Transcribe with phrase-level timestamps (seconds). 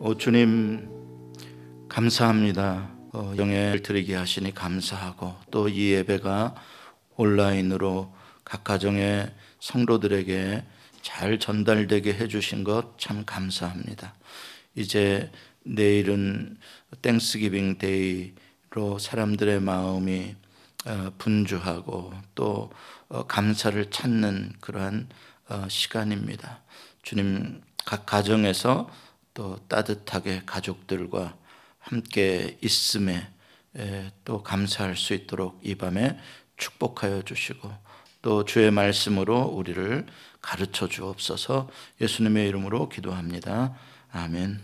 [0.00, 0.88] 오 주님
[1.88, 2.90] 감사합니다.
[3.12, 6.54] 어, 예배를 드리게 하시니 감사하고 또 이 예배가
[7.16, 8.12] 온라인으로
[8.44, 10.64] 각 가정의 성도들에게
[11.02, 14.14] 잘 전달되게 해주신 것 참 감사합니다.
[14.74, 15.30] 이제
[15.62, 16.58] 내일은
[17.02, 20.34] Thanksgiving Day로 사람들의 마음이
[20.86, 22.70] 어, 분주하고 또
[23.08, 25.08] 어, 감사를 찾는 그러한
[25.48, 26.60] 어, 시간입니다.
[27.02, 28.90] 주님 각 가정에서
[29.34, 31.36] 또 따뜻하게 가족들과
[31.80, 33.28] 함께 있음에
[34.24, 36.18] 또 감사할 수 있도록 이 밤에
[36.56, 37.70] 축복하여 주시고
[38.22, 40.06] 또 주의 말씀으로 우리를
[40.40, 41.68] 가르쳐 주옵소서
[42.00, 43.76] 예수님의 이름으로 기도합니다.
[44.12, 44.60] 아멘.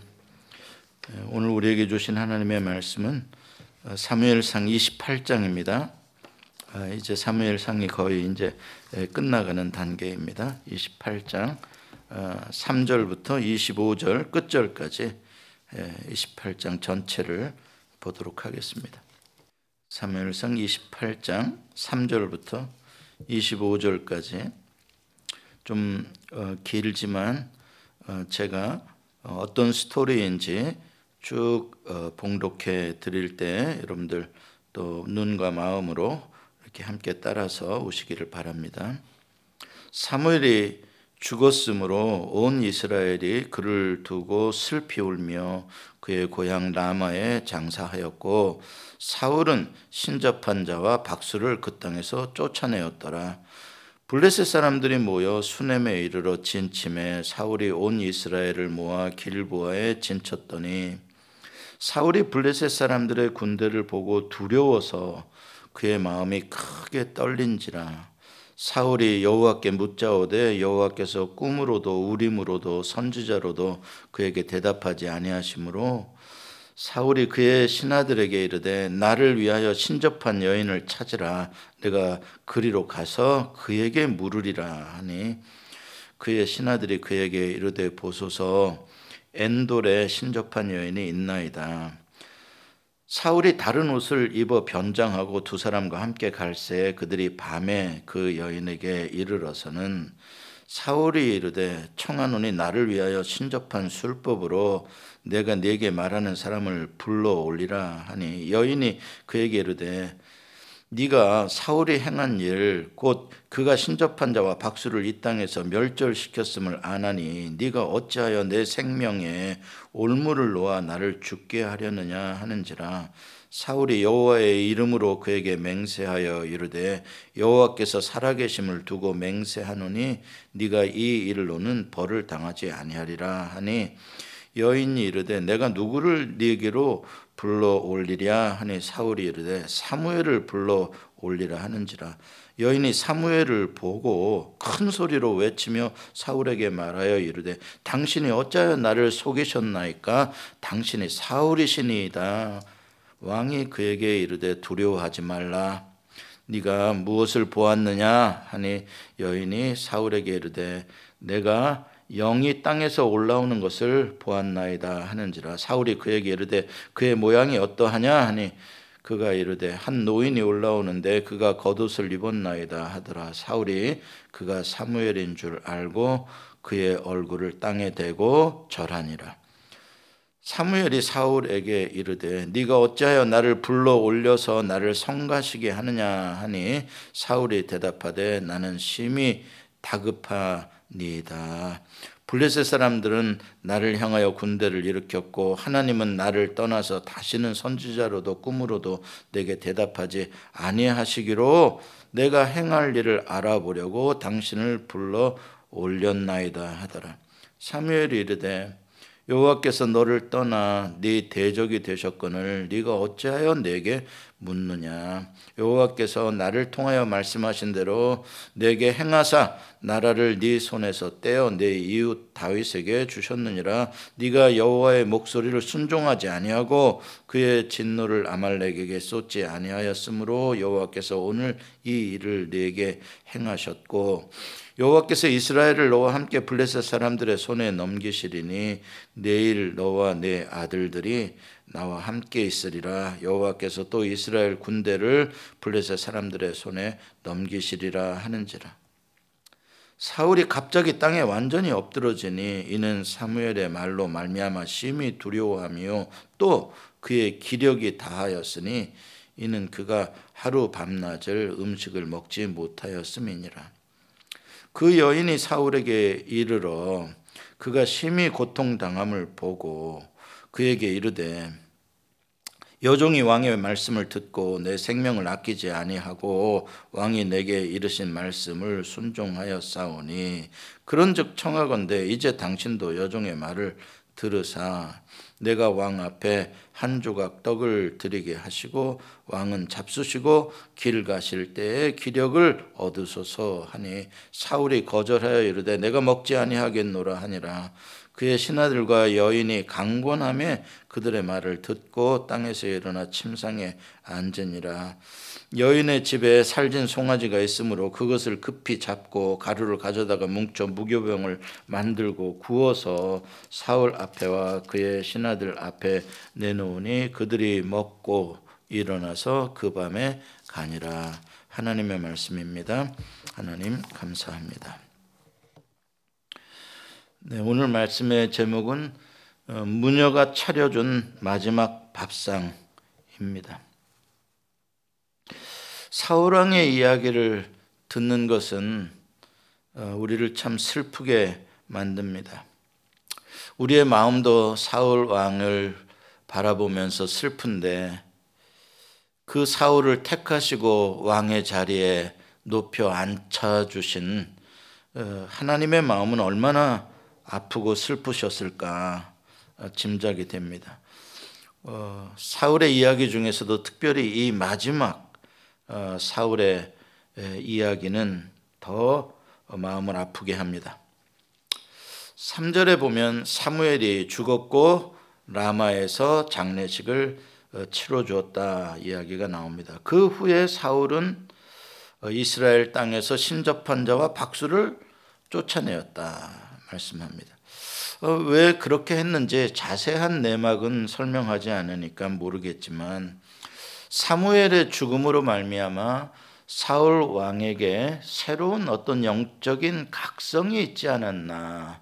[1.27, 3.27] 오늘 우리에게 주신 하나님의 말씀은
[3.95, 5.91] 사무엘상 28장입니다.
[6.73, 8.55] 아, 이제 사무엘상이 거의 이제
[9.11, 10.55] 끝나가는 단계입니다.
[10.69, 11.57] 28장
[12.11, 15.15] 3절부터 25절 끝절까지
[15.71, 17.53] 28장 전체를
[17.99, 19.01] 보도록 하겠습니다.
[19.89, 22.67] 사무엘상 28장 3절부터
[23.29, 24.51] 25절까지
[25.63, 27.49] 좀 어, 길지만
[28.07, 28.85] 어, 제가
[29.23, 30.75] 어떤 스토리인지
[31.19, 34.31] 쭉 어, 봉독해 드릴 때 여러분들
[34.73, 36.21] 또 눈과 마음으로
[36.63, 38.99] 이렇게 함께 따라서 오시기를 바랍니다.
[39.91, 40.90] 사무엘이
[41.21, 45.67] 죽었으므로 온 이스라엘이 그를 두고 슬피 울며
[45.99, 48.61] 그의 고향 라마에 장사하였고
[48.97, 53.39] 사울은 신접한 자와 박수를 그 땅에서 쫓아내었더라.
[54.07, 60.97] 블레셋 사람들이 모여 수넴에 이르러 진침해 사울이 온 이스라엘을 모아 길보아에 진쳤더니
[61.77, 65.29] 사울이 블레셋 사람들의 군대를 보고 두려워서
[65.71, 68.10] 그의 마음이 크게 떨린지라
[68.61, 73.81] 사울이 여호와께 묻자오되 여호와께서 꿈으로도 우림으로도 선지자로도
[74.11, 76.15] 그에게 대답하지 아니하시므로
[76.75, 81.49] 사울이 그의 신하들에게 이르되 나를 위하여 신접한 여인을 찾으라.
[81.81, 84.63] 내가 그리로 가서 그에게 물으리라
[84.97, 85.37] 하니
[86.19, 88.87] 그의 신하들이 그에게 이르되 보소서.
[89.33, 92.00] 엔돌에 신접한 여인이 있나이다
[93.11, 100.13] 사울이 다른 옷을 입어 변장하고 두 사람과 함께 갈새 그들이 밤에 그 여인에게 이르러서는
[100.67, 104.87] 사울이 이르되 청하노니 나를 위하여 신접한 술법으로
[105.23, 110.17] 내가 네게 말하는 사람을 불러 올리라 하니 여인이 그에게 이르되
[110.93, 118.43] 네가 사울이 행한 일 곧 그가 신접한 자와 박수를 이 땅에서 멸절시켰음을 아나니 네가 어찌하여
[118.43, 119.61] 내 생명에
[119.93, 123.11] 올무를 놓아 나를 죽게 하려느냐 하는지라.
[123.49, 127.03] 사울이 여호와의 이름으로 그에게 맹세하여 이르되
[127.37, 130.19] 여호와께서 살아계심을 두고 맹세하노니
[130.51, 133.95] 네가 이 일로는 벌을 당하지 아니하리라 하니.
[134.57, 137.05] 여인이 이르되 내가 누구를 네게로
[137.41, 142.15] 불러 올리랴 하니 사울이 이르되 사무엘을 불러 올리라 하는지라.
[142.59, 150.31] 여인이 사무엘을 보고 큰 소리로 외치며 사울에게 말하여 이르되 당신이 어찌하여 나를 속이셨나이까?
[150.59, 152.61] 당신이 사울이시니이다.
[153.21, 155.87] 왕이 그에게 이르되 두려워하지 말라.
[156.45, 158.45] 네가 무엇을 보았느냐?
[158.49, 158.85] 하니
[159.19, 160.85] 여인이 사울에게 이르되
[161.17, 168.51] 내가 영이 땅에서 올라오는 것을 보았나이다 하는지라 사울이 그에게 이르되 그의 모양이 어떠하냐 하니
[169.01, 173.33] 그가 이르되 한 노인이 올라오는데 그가 겉옷을 입었나이다 하더라.
[173.33, 174.01] 사울이
[174.31, 176.27] 그가 사무엘인 줄 알고
[176.61, 179.37] 그의 얼굴을 땅에 대고 절하니라.
[180.41, 188.77] 사무엘이 사울에게 이르되 네가 어찌하여 나를 불러 올려서 나를 성가시게 하느냐 하니 사울이 대답하되 나는
[188.77, 189.43] 심히
[189.81, 191.81] 다급하 니다
[192.31, 199.03] 블레셋 사람들은 나를 향하여 군대를 일으켰고 하나님은 나를 떠나서 다시는 선지자로도 꿈으로도
[199.33, 201.81] 내게 대답하지 아니하시기로
[202.11, 205.35] 내가 행할 일을 알아보려고 당신을 불러
[205.71, 207.17] 올렸나이다 하더라.
[207.59, 208.77] 사무엘이 이르되
[209.27, 214.05] 여호와께서 너를 떠나 네 대적이 되셨거늘 네가 어찌하여 내게
[214.41, 215.31] 묻느냐?
[215.57, 223.91] 여호와께서 나를 통하여 말씀하신 대로 내게 행하사 나라를 네 손에서 떼어 내 이웃 다윗에게 주셨느니라.
[224.15, 232.99] 네가 여호와의 목소리를 순종하지 아니하고 그의 진노를 아말렉에게 쏟지 아니하였으므로 여호와께서 오늘 이 일을 네게
[233.35, 234.31] 행하셨고
[234.79, 238.81] 여호와께서 이스라엘을 너와 함께 블레셋 사람들의 손에 넘기시리니
[239.13, 241.35] 내일 너와 내 아들들이
[241.73, 245.31] 나와 함께 있으리라 여호와께서 또 이스라엘 군대를
[245.61, 248.75] 블레셋 사람들의 손에 넘기시리라 하는지라
[250.01, 256.07] 사울이 갑자기 땅에 완전히 엎드러지니 이는 사무엘의 말로 말미암아 심히 두려워하며
[256.39, 258.93] 또 그의 기력이 다하였으니
[259.37, 263.71] 이는 그가 하루 밤낮을 음식을 먹지 못하였음이니라.
[264.73, 267.07] 그 여인이 사울에게 이르러
[267.59, 270.01] 그가 심히 고통당함을 보고
[270.49, 271.51] 그에게 이르되
[272.83, 280.49] 여종이 왕의 말씀을 듣고 내 생명을 아끼지 아니하고 왕이 내게 이르신 말씀을 순종하였사오니
[280.85, 283.77] 그런즉 청하건대 이제 당신도 여종의 말을
[284.15, 284.99] 들으사.
[285.37, 293.67] 내가 왕 앞에 한 조각 떡을 드리게 하시고 왕은 잡수시고 길 가실 때에 기력을 얻으소서
[293.69, 297.73] 하니 사울이 거절하여 이르되 내가 먹지 아니하겠노라 하니라
[298.21, 304.95] 그의 신하들과 여인이 강권함에 그들의 말을 듣고 땅에서 일어나 침상에 앉으니라
[305.57, 313.95] 여인의 집에 살진 송아지가 있으므로 그것을 급히 잡고 가루를 가져다가 뭉쳐 무교병을 만들고 구워서 사울
[313.95, 316.03] 앞에와 그의 신하들 앞에
[316.33, 318.37] 내놓으니 그들이 먹고
[318.69, 322.93] 일어나서 그 밤에 가니라 하나님의 말씀입니다.
[323.33, 324.80] 하나님 감사합니다.
[327.23, 328.95] 네, 오늘 말씀의 제목은
[329.47, 333.59] 어, 무녀가 차려준 마지막 밥상입니다.
[335.91, 337.47] 사울 왕의 이야기를
[337.89, 338.91] 듣는 것은
[339.75, 342.43] 어, 우리를 참 슬프게 만듭니다.
[343.57, 345.77] 우리의 마음도 사울 왕을
[346.25, 348.03] 바라보면서 슬픈데
[349.25, 354.27] 그 사울을 택하시고 왕의 자리에 높여 앉혀 주신
[354.95, 356.89] 어, 하나님의 마음은 얼마나
[357.31, 359.13] 아프고 슬프셨을까
[359.57, 360.79] 어, 짐작이 됩니다.
[361.63, 365.13] 어, 사울의 이야기 중에서도 특별히 이 마지막
[365.67, 366.73] 어, 사울의
[367.17, 368.29] 에, 이야기는
[368.59, 369.13] 더
[369.47, 370.79] 마음을 아프게 합니다.
[372.17, 374.97] 3절에 보면 사무엘이 죽었고
[375.27, 377.19] 라마에서 장례식을
[377.53, 379.79] 어, 치러 주었다 이야기가 나옵니다.
[379.83, 381.29] 그 후에 사울은
[382.01, 384.77] 어, 이스라엘 땅에서 신접한 자와 박수를
[385.29, 386.40] 쫓아내었다.
[386.71, 387.35] 말씀합니다.
[388.01, 393.19] 어, 왜 그렇게 했는지 자세한 내막은 설명하지 않으니까 모르겠지만
[393.89, 396.11] 사무엘의 죽음으로 말미암아
[396.47, 401.79] 사울 왕에게 새로운 어떤 영적인 각성이 있지 않았나.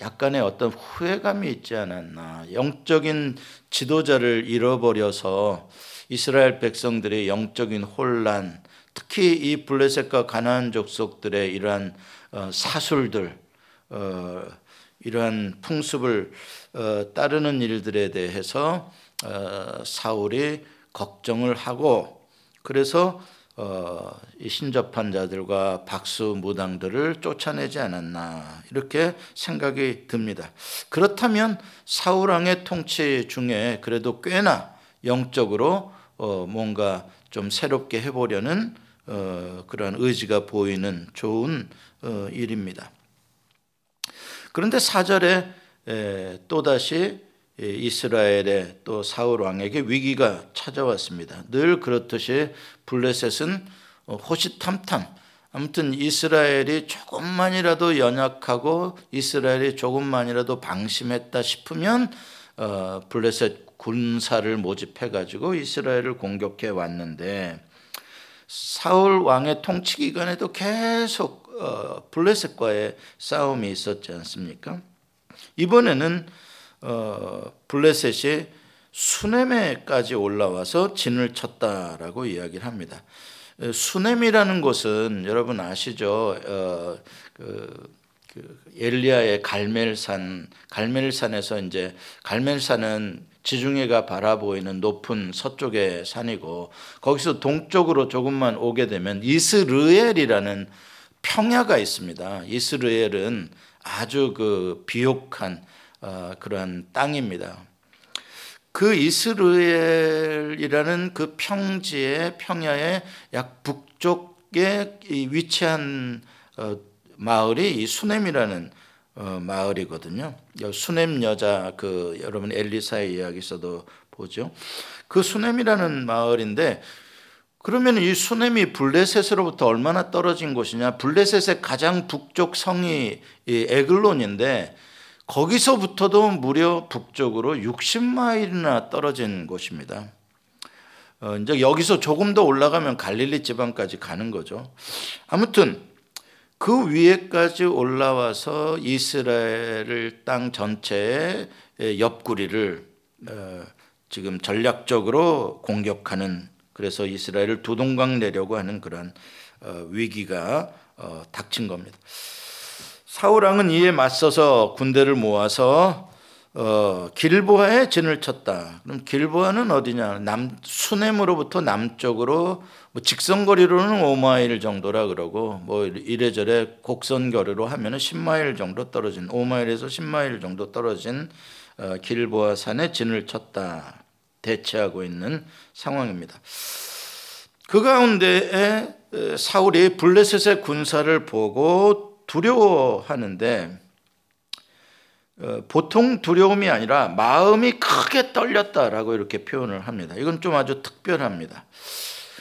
[0.00, 2.46] 약간의 어떤 후회감이 있지 않았나.
[2.52, 3.36] 영적인
[3.68, 5.68] 지도자를 잃어버려서
[6.08, 8.62] 이스라엘 백성들의 영적인 혼란,
[8.94, 11.94] 특히 이 블레셋과 가나안 족속들의 이러한
[12.32, 13.38] 어, 사술들,
[13.90, 14.42] 어,
[15.00, 16.32] 이러한 풍습을
[16.74, 18.92] 어, 따르는 일들에 대해서
[19.24, 22.28] 어, 사울이 걱정을 하고
[22.62, 23.20] 그래서
[23.56, 30.50] 어, 이 신접한 자들과 박수 무당들을 쫓아내지 않았나 이렇게 생각이 듭니다.
[30.88, 38.74] 그렇다면 사울 왕의 통치 중에 그래도 꽤나 영적으로 어, 뭔가 좀 새롭게 해보려는
[39.06, 41.68] 어, 그런 의지가 보이는 좋은
[42.02, 42.90] 어, 일입니다.
[44.52, 45.52] 그런데 사절에
[46.48, 47.20] 또다시
[47.58, 51.42] 이스라엘의 또 사울 왕에게 위기가 찾아왔습니다.
[51.50, 52.50] 늘 그렇듯이
[52.86, 53.66] 블레셋은
[54.06, 55.06] 어, 호시탐탐
[55.52, 62.10] 아무튼 이스라엘이 조금만이라도 연약하고 이스라엘이 조금만이라도 방심했다 싶으면
[62.56, 67.64] 어, 블레셋 군사를 모집해 가지고 이스라엘을 공격해 왔는데
[68.46, 74.80] 사울 왕의 통치 기간에도 계속 어, 블레셋과의 싸움이 있었지 않습니까?
[75.56, 76.26] 이번에는
[76.80, 78.46] 어, 블레셋이
[78.92, 83.02] 수넴에까지 올라와서 진을 쳤다라고 이야기를 합니다.
[83.60, 86.36] 어, 수넴이라는 곳은 여러분 아시죠?
[86.46, 86.98] 어,
[87.34, 87.92] 그,
[88.32, 98.86] 그 엘리야의 갈멜산, 갈멜산에서 이제 갈멜산은 지중해가 바라보이는 높은 서쪽의 산이고 거기서 동쪽으로 조금만 오게
[98.86, 100.68] 되면 이스르엘이라는
[101.22, 102.44] 평야가 있습니다.
[102.46, 103.50] 이스라엘은
[103.82, 105.64] 아주 그 비옥한
[106.00, 107.58] 어, 그러한 땅입니다.
[108.72, 110.54] 그 이스라엘이라는
[111.12, 113.02] 그 평지의 평야의
[113.34, 114.98] 약 북쪽에
[115.30, 116.22] 위치한
[116.56, 116.78] 어,
[117.16, 118.70] 마을이 이 수넴이라는
[119.16, 120.34] 어, 마을이거든요.
[120.72, 124.52] 수넴 여자 그 여러분 엘리사의 이야기에서도 보죠.
[125.08, 126.80] 그 수넴이라는 마을인데
[127.62, 130.96] 그러면 이 수넴이 블레셋으로부터 얼마나 떨어진 곳이냐?
[130.96, 134.74] 블레셋의 가장 북쪽 성이 에글론인데
[135.26, 140.10] 거기서부터도 무려 북쪽으로 60마일이나 떨어진 곳입니다.
[141.20, 144.72] 어, 이제 여기서 조금 더 올라가면 갈릴리 지방까지 가는 거죠.
[145.26, 145.82] 아무튼
[146.56, 151.48] 그 위에까지 올라와서 이스라엘을 땅 전체의
[151.98, 152.88] 옆구리를
[153.28, 153.62] 어,
[154.08, 156.48] 지금 전략적으로 공격하는
[156.80, 159.12] 그래서 이스라엘을 두 동강 내려고 하는 그런
[159.60, 161.98] 어, 위기가 어, 닥친 겁니다.
[163.04, 166.08] 사울 왕은 이에 맞서서 군대를 모아서
[167.14, 168.80] 길보아에 진을 쳤다.
[168.82, 170.20] 그럼 길보아는 어디냐?
[170.20, 179.28] 남 수넴으로부터 남쪽으로 뭐 직선거리로는 5마일 정도라 그러고 뭐 이래저래 곡선거리로 하면은 10마일 정도 떨어진
[179.28, 181.28] 5마일에서 10마일 정도 떨어진
[181.76, 183.99] 어, 길보아 산에 진을 쳤다
[184.42, 185.44] 대체하고 있는
[185.74, 186.40] 상황입니다.
[187.68, 188.88] 그 가운데에
[189.36, 193.78] 사울이 블레셋의 군사를 보고 두려워하는데
[195.42, 200.14] 어, 보통 두려움이 아니라 마음이 크게 떨렸다라고 이렇게 표현을 합니다.
[200.18, 201.64] 이건 좀 아주 특별합니다.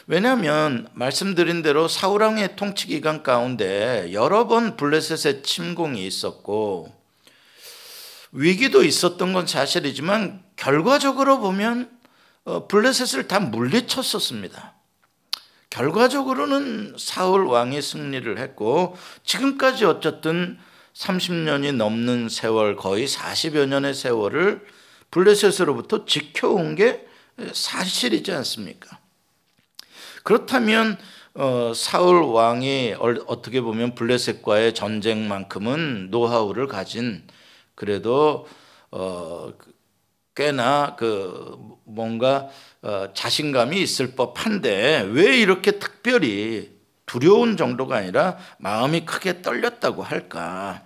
[0.05, 6.91] 왜냐하면 말씀드린 대로 사울왕의 통치 기간 가운데 여러 번 블레셋의 침공이 있었고
[8.31, 11.89] 위기도 있었던 건 사실이지만 결과적으로 보면
[12.43, 14.73] 어, 블레셋을 다 물리쳤었습니다.
[15.69, 20.59] 결과적으로는 사울 왕이 승리를 했고 지금까지 어쨌든
[20.93, 24.65] 30년이 넘는 세월 거의 40여 년의 세월을
[25.11, 27.07] 블레셋으로부터 지켜온 게
[27.53, 28.99] 사실이지 않습니까?
[30.23, 30.97] 그렇다면
[31.35, 37.25] 어, 사울 왕이 어떻게 보면 블레셋과의 전쟁만큼은 노하우를 가진
[37.75, 38.45] 그래도
[38.91, 39.53] 어,
[40.39, 42.47] 꽤나 그 뭔가
[42.81, 46.71] 어, 자신감이 있을 법한데 왜 이렇게 특별히
[47.05, 50.85] 두려운 정도가 아니라 마음이 크게 떨렸다고 할까?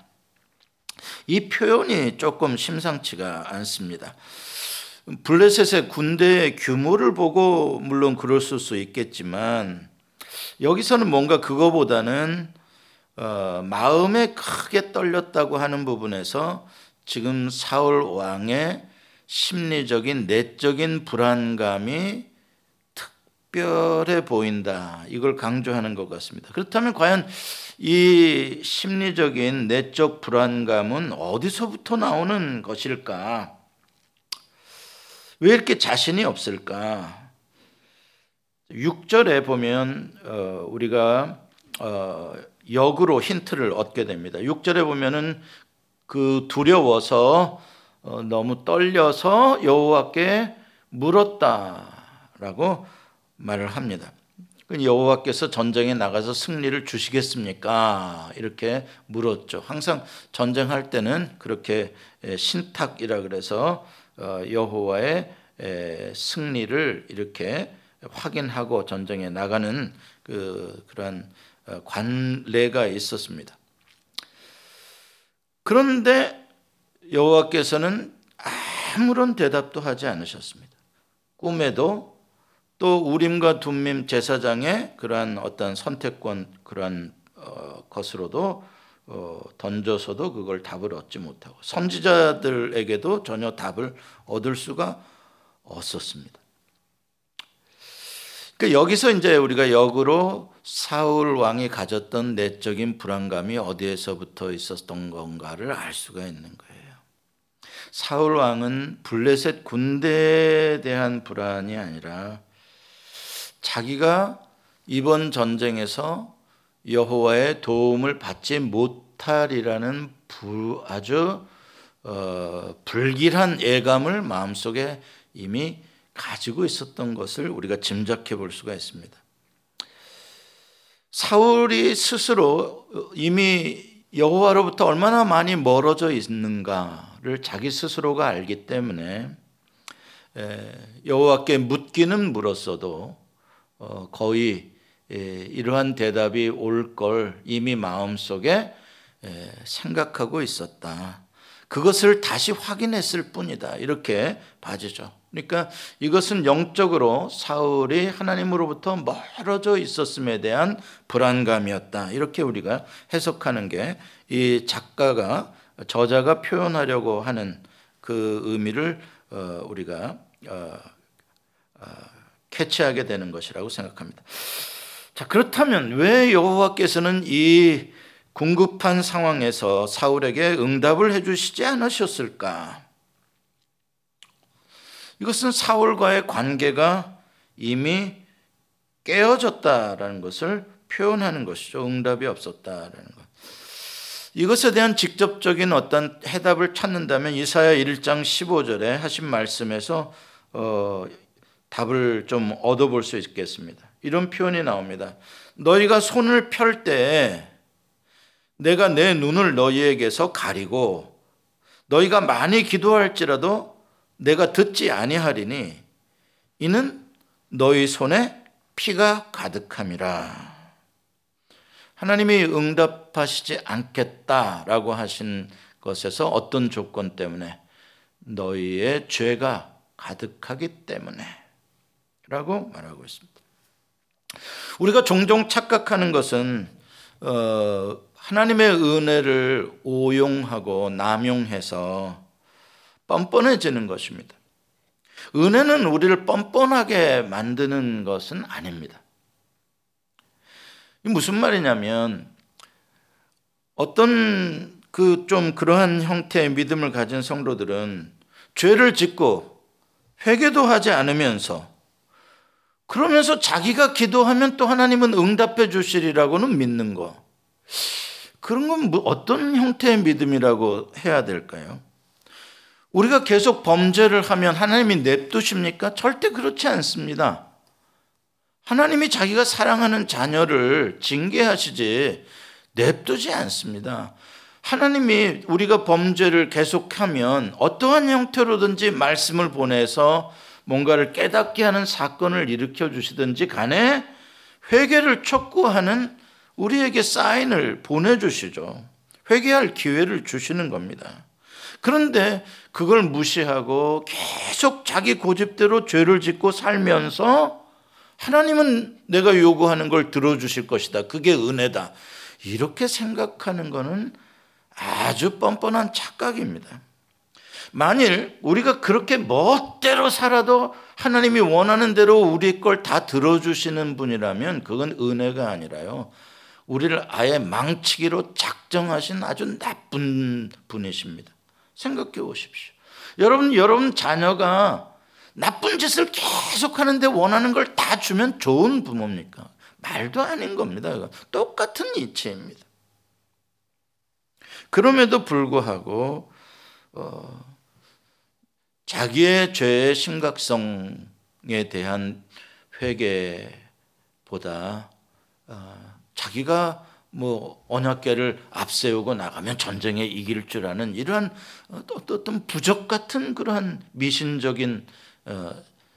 [1.27, 4.15] 이 표현이 조금 심상치가 않습니다.
[5.24, 9.88] 블레셋의 군대의 규모를 보고 물론 그럴 수 있겠지만
[10.62, 12.51] 여기서는 뭔가 그거보다는
[13.17, 16.67] 어, 마음에 크게 떨렸다고 하는 부분에서
[17.05, 18.92] 지금 사울 왕의
[19.33, 22.25] 심리적인 내적인 불안감이
[22.93, 25.03] 특별해 보인다.
[25.07, 26.53] 이걸 강조하는 것 같습니다.
[26.53, 27.27] 그렇다면 과연
[27.79, 33.57] 이 심리적인 내적 불안감은 어디서부터 나오는 것일까?
[35.39, 37.31] 왜 이렇게 자신이 없을까?
[38.69, 41.39] 6절에 보면 어, 우리가
[41.79, 42.35] 어,
[42.71, 44.37] 역으로 힌트를 얻게 됩니다.
[44.37, 45.41] 6절에 보면은
[46.05, 47.73] 그 두려워서 어,
[48.03, 50.55] 너무 떨려서 여호와께
[50.89, 52.86] 물었다라고
[53.38, 54.12] 말을 합니다.
[54.67, 58.31] 그 여호와께서 전쟁에 나가서 승리를 주시겠습니까?
[58.36, 59.62] 이렇게 물었죠.
[59.65, 61.93] 항상 전쟁할 때는 그렇게
[62.38, 63.86] 신탁이라 그래서
[64.17, 65.33] 어, 여호와의
[66.13, 67.74] 승리를 이렇게
[68.10, 69.93] 확인하고 전쟁에 나가는
[70.24, 71.29] 그 그런
[71.65, 73.57] 어, 관례가 있었습니다.
[75.63, 76.42] 그런데
[77.12, 78.13] 여호와께서는
[78.95, 80.74] 아무런 대답도 하지 않으셨습니다.
[81.38, 82.17] 꿈에도
[82.79, 88.63] 또 우림과 둠밈 제사장의 그러한 어떤 선택권 그러한 어, 것으로도
[89.05, 93.95] 어, 던져서도 그걸 답을 얻지 못하고 선지자들에게도 전혀 답을
[94.25, 95.03] 얻을 수가
[95.63, 96.39] 없었습니다.
[98.57, 106.25] 그러니까 여기서 이제 우리가 역으로 사울 왕이 가졌던 내적인 불안감이 어디에서부터 있었던 건가를 알 수가
[106.25, 106.73] 있는 거예요.
[107.93, 112.41] 사울 왕은 블레셋 군대에 대한 불안이 아니라
[113.62, 114.41] 자기가
[114.88, 116.35] 이번 전쟁에서
[116.89, 120.12] 여호와의 도움을 받지 못하리라는
[120.88, 121.45] 아주
[122.01, 125.00] 어, 불길한 예감을 마음속에
[125.35, 125.77] 이미
[126.15, 129.15] 가지고 있었던 것을 우리가 짐작해 볼 수가 있습니다.
[131.12, 139.29] 사울이 스스로 이미 여호와로부터 얼마나 많이 멀어져 있는가를 자기 스스로가 알기 때문에
[141.05, 143.17] 여호와께 묻기는 물었어도
[143.79, 144.72] 어, 거의
[145.10, 148.74] 이러한 대답이 올 걸 이미 마음속에
[149.63, 151.22] 생각하고 있었다.
[151.67, 153.77] 그것을 다시 확인했을 뿐이다.
[153.77, 155.12] 이렇게 봐주죠.
[155.33, 162.11] 그러니까 이것은 영적으로 사울이 하나님으로부터 멀어져 있었음에 대한 불안감이었다.
[162.11, 163.97] 이렇게 우리가 해석하는 게
[164.33, 165.53] 이 작가가
[165.87, 167.61] 저자가 표현하려고 하는
[168.01, 168.99] 그 의미를
[169.29, 170.79] 어, 우리가 어,
[172.49, 174.23] 캐치하게 되는 것이라고 생각합니다.
[175.13, 177.91] 자, 그렇다면 왜 여호와께서는 이
[178.33, 182.82] 궁급한 상황에서 사울에게 응답을 해 주시지 않으셨을까?
[185.20, 187.17] 이것은 사울과의 관계가
[187.58, 188.15] 이미
[189.03, 191.86] 깨어졌다라는 것을 표현하는 것이죠.
[191.86, 193.24] 응답이 없었다라는 것.
[194.36, 200.13] 이것에 대한 직접적인 어떤 해답을 찾는다면 이사야 1장 15절에 하신 말씀에서
[200.53, 201.05] 어,
[201.70, 203.88] 답을 좀 얻어볼 수 있겠습니다.
[204.01, 205.15] 이런 표현이 나옵니다.
[205.55, 207.48] 너희가 손을 펼때
[208.58, 211.20] 내가 내 눈을 너희에게서 가리고
[211.88, 213.73] 너희가 많이 기도할지라도
[214.17, 215.82] 내가 듣지 아니하리니
[216.60, 217.05] 이는
[217.50, 218.43] 너희 손에
[218.75, 220.53] 피가 가득함이라.
[221.96, 227.60] 하나님이 응답하시지 않겠다라고 하신 것에서 어떤 조건 때문에
[228.20, 231.24] 너희의 죄가 가득하기 때문에
[232.27, 233.34] 라고 말하고 있습니다.
[234.79, 236.67] 우리가 종종 착각하는 것은
[237.22, 242.23] 어, 하나님의 은혜를 오용하고 남용해서
[243.07, 244.36] 뻔뻔해지는 것입니다.
[245.36, 249.01] 은혜는 우리를 뻔뻔하게 만드는 것은 아닙니다.
[251.03, 252.29] 무슨 말이냐면
[253.75, 258.13] 어떤 그 좀 그러한 형태의 믿음을 가진 성도들은
[258.53, 259.60] 죄를 짓고
[260.27, 261.67] 회개도 하지 않으면서
[262.86, 267.24] 그러면서 자기가 기도하면 또 하나님은 응답해 주시리라고는 믿는 거.
[268.39, 271.81] 그런 건뭐 어떤 형태의 믿음이라고 해야 될까요?
[272.93, 275.95] 우리가 계속 범죄를 하면 하나님이 냅두십니까?
[275.95, 277.47] 절대 그렇지 않습니다.
[278.65, 282.25] 하나님이 자기가 사랑하는 자녀를 징계하시지
[282.73, 284.13] 냅두지 않습니다.
[284.62, 290.31] 하나님이 우리가 범죄를 계속하면 어떠한 형태로든지 말씀을 보내서
[290.63, 294.05] 뭔가를 깨닫게 하는 사건을 일으켜 주시든지 간에
[294.71, 296.15] 회개를 촉구하는
[296.55, 298.85] 우리에게 사인을 보내주시죠.
[299.29, 301.25] 회개할 기회를 주시는 겁니다.
[301.81, 307.63] 그런데 그걸 무시하고 계속 자기 고집대로 죄를 짓고 살면서
[308.18, 311.03] 하나님은 내가 요구하는 걸 들어주실 것이다.
[311.08, 311.94] 그게 은혜다.
[312.46, 314.13] 이렇게 생각하는 것은
[314.75, 316.82] 아주 뻔뻔한 착각입니다.
[317.72, 325.50] 만일 우리가 그렇게 멋대로 살아도 하나님이 원하는 대로 우리 걸 다 들어주시는 분이라면 그건 은혜가
[325.50, 326.12] 아니라요.
[326.66, 331.32] 우리를 아예 망치기로 작정하신 아주 나쁜 분이십니다.
[331.75, 332.74] 생각해 보십시오.
[333.20, 334.94] 여러분, 여러분 자녀가
[335.33, 339.50] 나쁜 짓을 계속 하는데 원하는 걸 다 주면 좋은 부모입니까?
[339.77, 341.09] 말도 아닌 겁니다.
[341.31, 342.62] 똑같은 이치입니다.
[344.70, 346.31] 그럼에도 불구하고
[346.94, 347.55] 어,
[348.86, 352.24] 자기의 죄의 심각성에 대한
[352.81, 353.59] 회개보다
[355.48, 361.31] 어, 자기가 뭐 언약계를 앞세우고 나가면 전쟁에 이길 줄 아는 이러한
[361.69, 364.87] 어떤 부적 같은 그러한 미신적인
[365.25, 365.51] 어,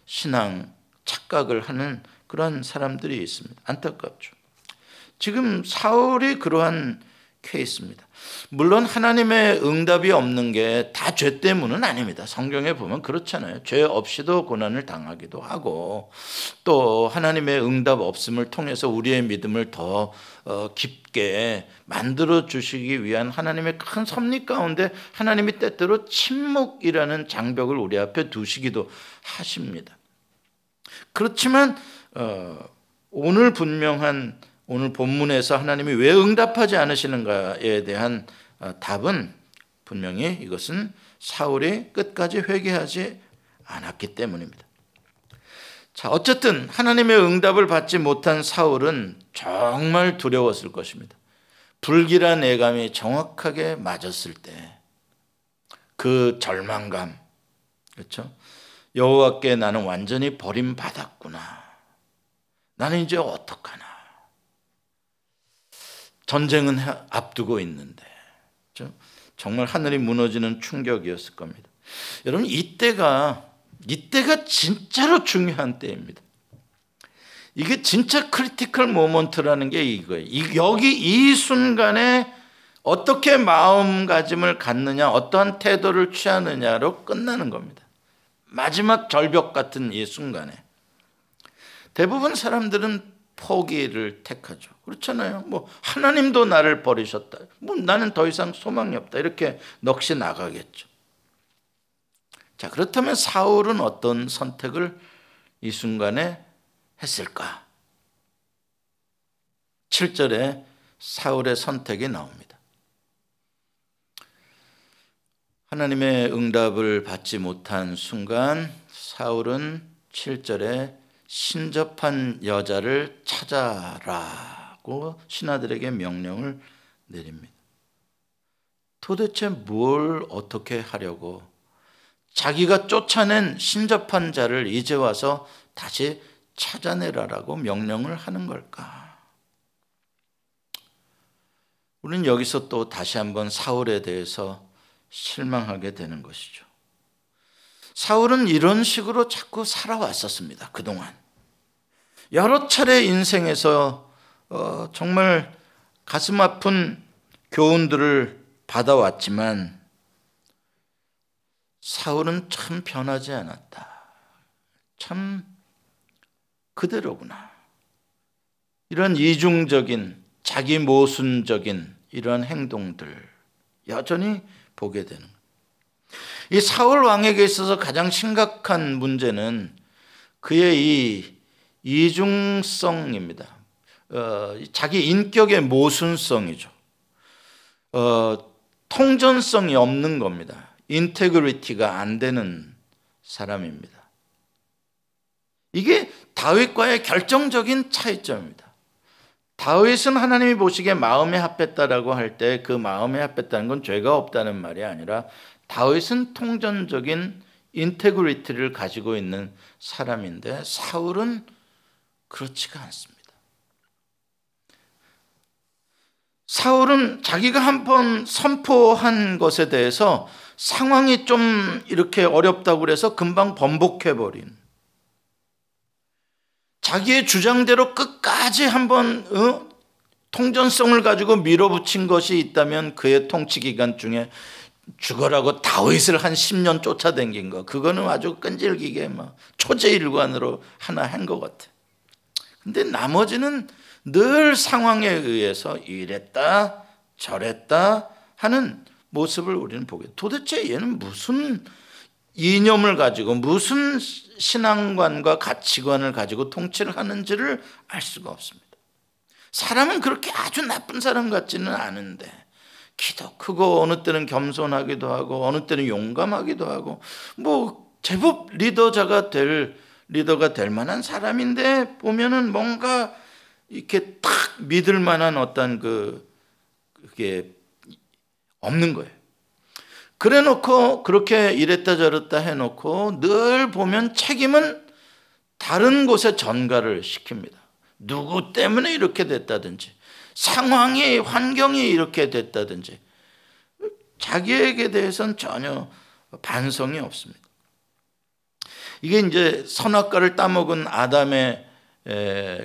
[0.05, 0.73] 신앙
[1.07, 3.61] 착각을 하는 그러한 사람들이 있습니다.
[3.65, 4.37] 안타깝죠.
[5.19, 7.01] 지금 사울이 그러한
[7.47, 8.05] 케이스입니다.
[8.51, 12.27] 물론 하나님의 응답이 없는 게 다 죄 때문은 아닙니다.
[12.27, 13.63] 성경에 보면 그렇잖아요.
[13.63, 16.11] 죄 없이도 고난을 당하기도 하고
[16.65, 20.13] 또 하나님의 응답 없음을 통해서 우리의 믿음을 더
[20.45, 28.29] 어, 깊게 만들어 주시기 위한 하나님의 큰 섭리 가운데 하나님이 때때로 침묵이라는 장벽을 우리 앞에
[28.29, 28.91] 두시기도
[29.23, 29.97] 하십니다.
[31.13, 31.77] 그렇지만
[32.15, 32.59] 어,
[33.11, 38.27] 오늘 분명한 오늘 본문에서 하나님이 왜 응답하지 않으시는가에 대한
[38.59, 39.35] 어, 답은
[39.85, 43.21] 분명히 이것은 사울이 끝까지 회개하지
[43.65, 44.65] 않았기 때문입니다.
[45.95, 51.17] 자, 어쨌든 하나님의 응답을 받지 못한 사울은 정말 두려웠을 것입니다.
[51.81, 54.77] 불길한 예감이 정확하게 맞았을 때
[55.97, 57.19] 그 절망감,
[57.95, 58.31] 그렇죠?
[58.95, 61.65] 여호와께 나는 완전히 버림받았구나.
[62.77, 63.86] 나는 이제 어떡하나.
[66.27, 66.79] 전쟁은
[67.11, 68.05] 앞두고 있는데
[69.37, 71.69] 정말 하늘이 무너지는 충격이었을 겁니다.
[72.25, 73.47] 여러분 이때가
[73.89, 76.21] 이때가 진짜로 중요한 때입니다.
[77.55, 80.55] 이게 진짜 critical moment라는 게 이거예요.
[80.57, 82.33] 여기 이 순간에
[82.83, 87.83] 어떻게 마음가짐을 갖느냐, 어떠한 태도를 취하느냐로 끝나는 겁니다.
[88.45, 90.53] 마지막 절벽 같은 이 순간에.
[91.95, 94.73] 대부분 사람들은 포기를 택하죠.
[94.85, 95.41] 그렇잖아요.
[95.47, 97.39] 뭐 하나님도 나를 버리셨다.
[97.59, 99.19] 뭐 나는 더 이상 소망이 없다.
[99.19, 100.89] 이렇게 넋이 나가겠죠.
[102.57, 104.99] 자, 그렇다면 사울은 어떤 선택을
[105.61, 106.43] 이 순간에
[107.03, 107.67] 했을까?
[109.91, 110.65] 7절에
[110.99, 112.59] 사울의 선택이 나옵니다.
[115.67, 126.61] 하나님의 응답을 받지 못한 순간 사울은 7절에 신접한 여자를 찾아라고 신하들에게 명령을
[127.07, 127.53] 내립니다.
[129.01, 131.43] 도대체 뭘 어떻게 하려고
[132.33, 136.21] 자기가 쫓아낸 신접한 자를 이제 와서 다시
[136.55, 139.17] 찾아내라라고 명령을 하는 걸까?
[142.03, 144.69] 우리는 여기서 또 다시 한번 사울에 대해서
[145.09, 146.66] 실망하게 되는 것이죠.
[147.97, 150.71] 사울은 이런 식으로 자꾸 살아왔었습니다.
[150.71, 151.17] 그동안.
[152.31, 154.13] 여러 차례 인생에서
[154.51, 155.57] 어, 정말
[156.05, 157.03] 가슴 아픈
[157.51, 159.81] 교훈들을 받아왔지만
[161.81, 163.89] 사울은 참 변하지 않았다.
[164.99, 165.47] 참
[166.75, 167.51] 그대로구나.
[168.91, 173.27] 이런 이중적인 자기 모순적인 이런 행동들
[173.89, 174.43] 여전히
[174.77, 175.36] 보게 되는
[176.51, 179.75] 이 사울 왕에게 있어서 가장 심각한 문제는
[180.41, 181.37] 그의 이
[181.83, 183.47] 이중성입니다.
[184.11, 186.71] 어, 자기 인격의 모순성이죠.
[187.93, 188.39] 어,
[188.89, 190.71] 통전성이 없는 겁니다.
[190.89, 192.75] integrity가 안 되는
[193.23, 193.97] 사람입니다.
[195.73, 198.65] 이게 다윗과의 결정적인 차이점입니다.
[199.57, 205.25] 다윗은 하나님이 보시기에 마음에 합했다라고 할 때 그 마음에 합했다는 건 죄가 없다는 말이 아니라
[205.67, 207.43] 다윗은 통전적인
[207.73, 211.45] integrity를 가지고 있는 사람인데 사울은
[212.29, 213.17] 그렇지가 않습니다.
[216.47, 224.57] 사울은 자기가 한 번 선포한 것에 대해서 상황이 좀 이렇게 어렵다고 그래서 금방 번복해버린
[226.81, 229.67] 자기의 주장대로 끝까지 한번 어?
[230.31, 234.31] 통전성을 가지고 밀어붙인 것이 있다면 그의 통치 기간 중에
[234.99, 241.67] 죽어라고 다윗을 한 10년 쫓아댕긴 거 그거는 아주 끈질기게 막 초제일관으로 하나 한 것 같아.
[242.63, 243.69] 근데 나머지는
[244.05, 246.85] 늘 상황에 의해서 이랬다
[247.17, 250.09] 저랬다 하는 모습을 우리는 보게.
[250.17, 251.65] 도대체 얘는 무슨
[252.35, 258.67] 이념을 가지고 무슨 신앙관과 가치관을 가지고 통치를 하는지를 알 수가 없습니다.
[259.53, 262.31] 사람은 그렇게 아주 나쁜 사람 같지는 않은데
[262.97, 267.01] 키도 크고 어느 때는 겸손하기도 하고 어느 때는 용감하기도 하고
[267.37, 269.77] 뭐 제법 리더자가 될
[270.09, 273.15] 리더가 될 만한 사람인데 보면은 뭔가
[273.69, 274.31] 이렇게 딱
[274.61, 276.27] 믿을 만한 어떤 그
[276.93, 277.55] 그게
[278.61, 279.11] 없는 거예요.
[280.19, 284.87] 그래 놓고 그렇게 이랬다 저랬다 해 놓고 늘 보면 책임은
[285.59, 287.55] 다른 곳에 전가를 시킵니다.
[287.99, 289.96] 누구 때문에 이렇게 됐다든지
[290.37, 293.01] 상황이 환경이 이렇게 됐다든지
[294.19, 295.91] 자기에게 대해서는 전혀
[296.43, 297.41] 반성이 없습니다.
[299.01, 301.67] 이게 이제 선악과를 따먹은 아담의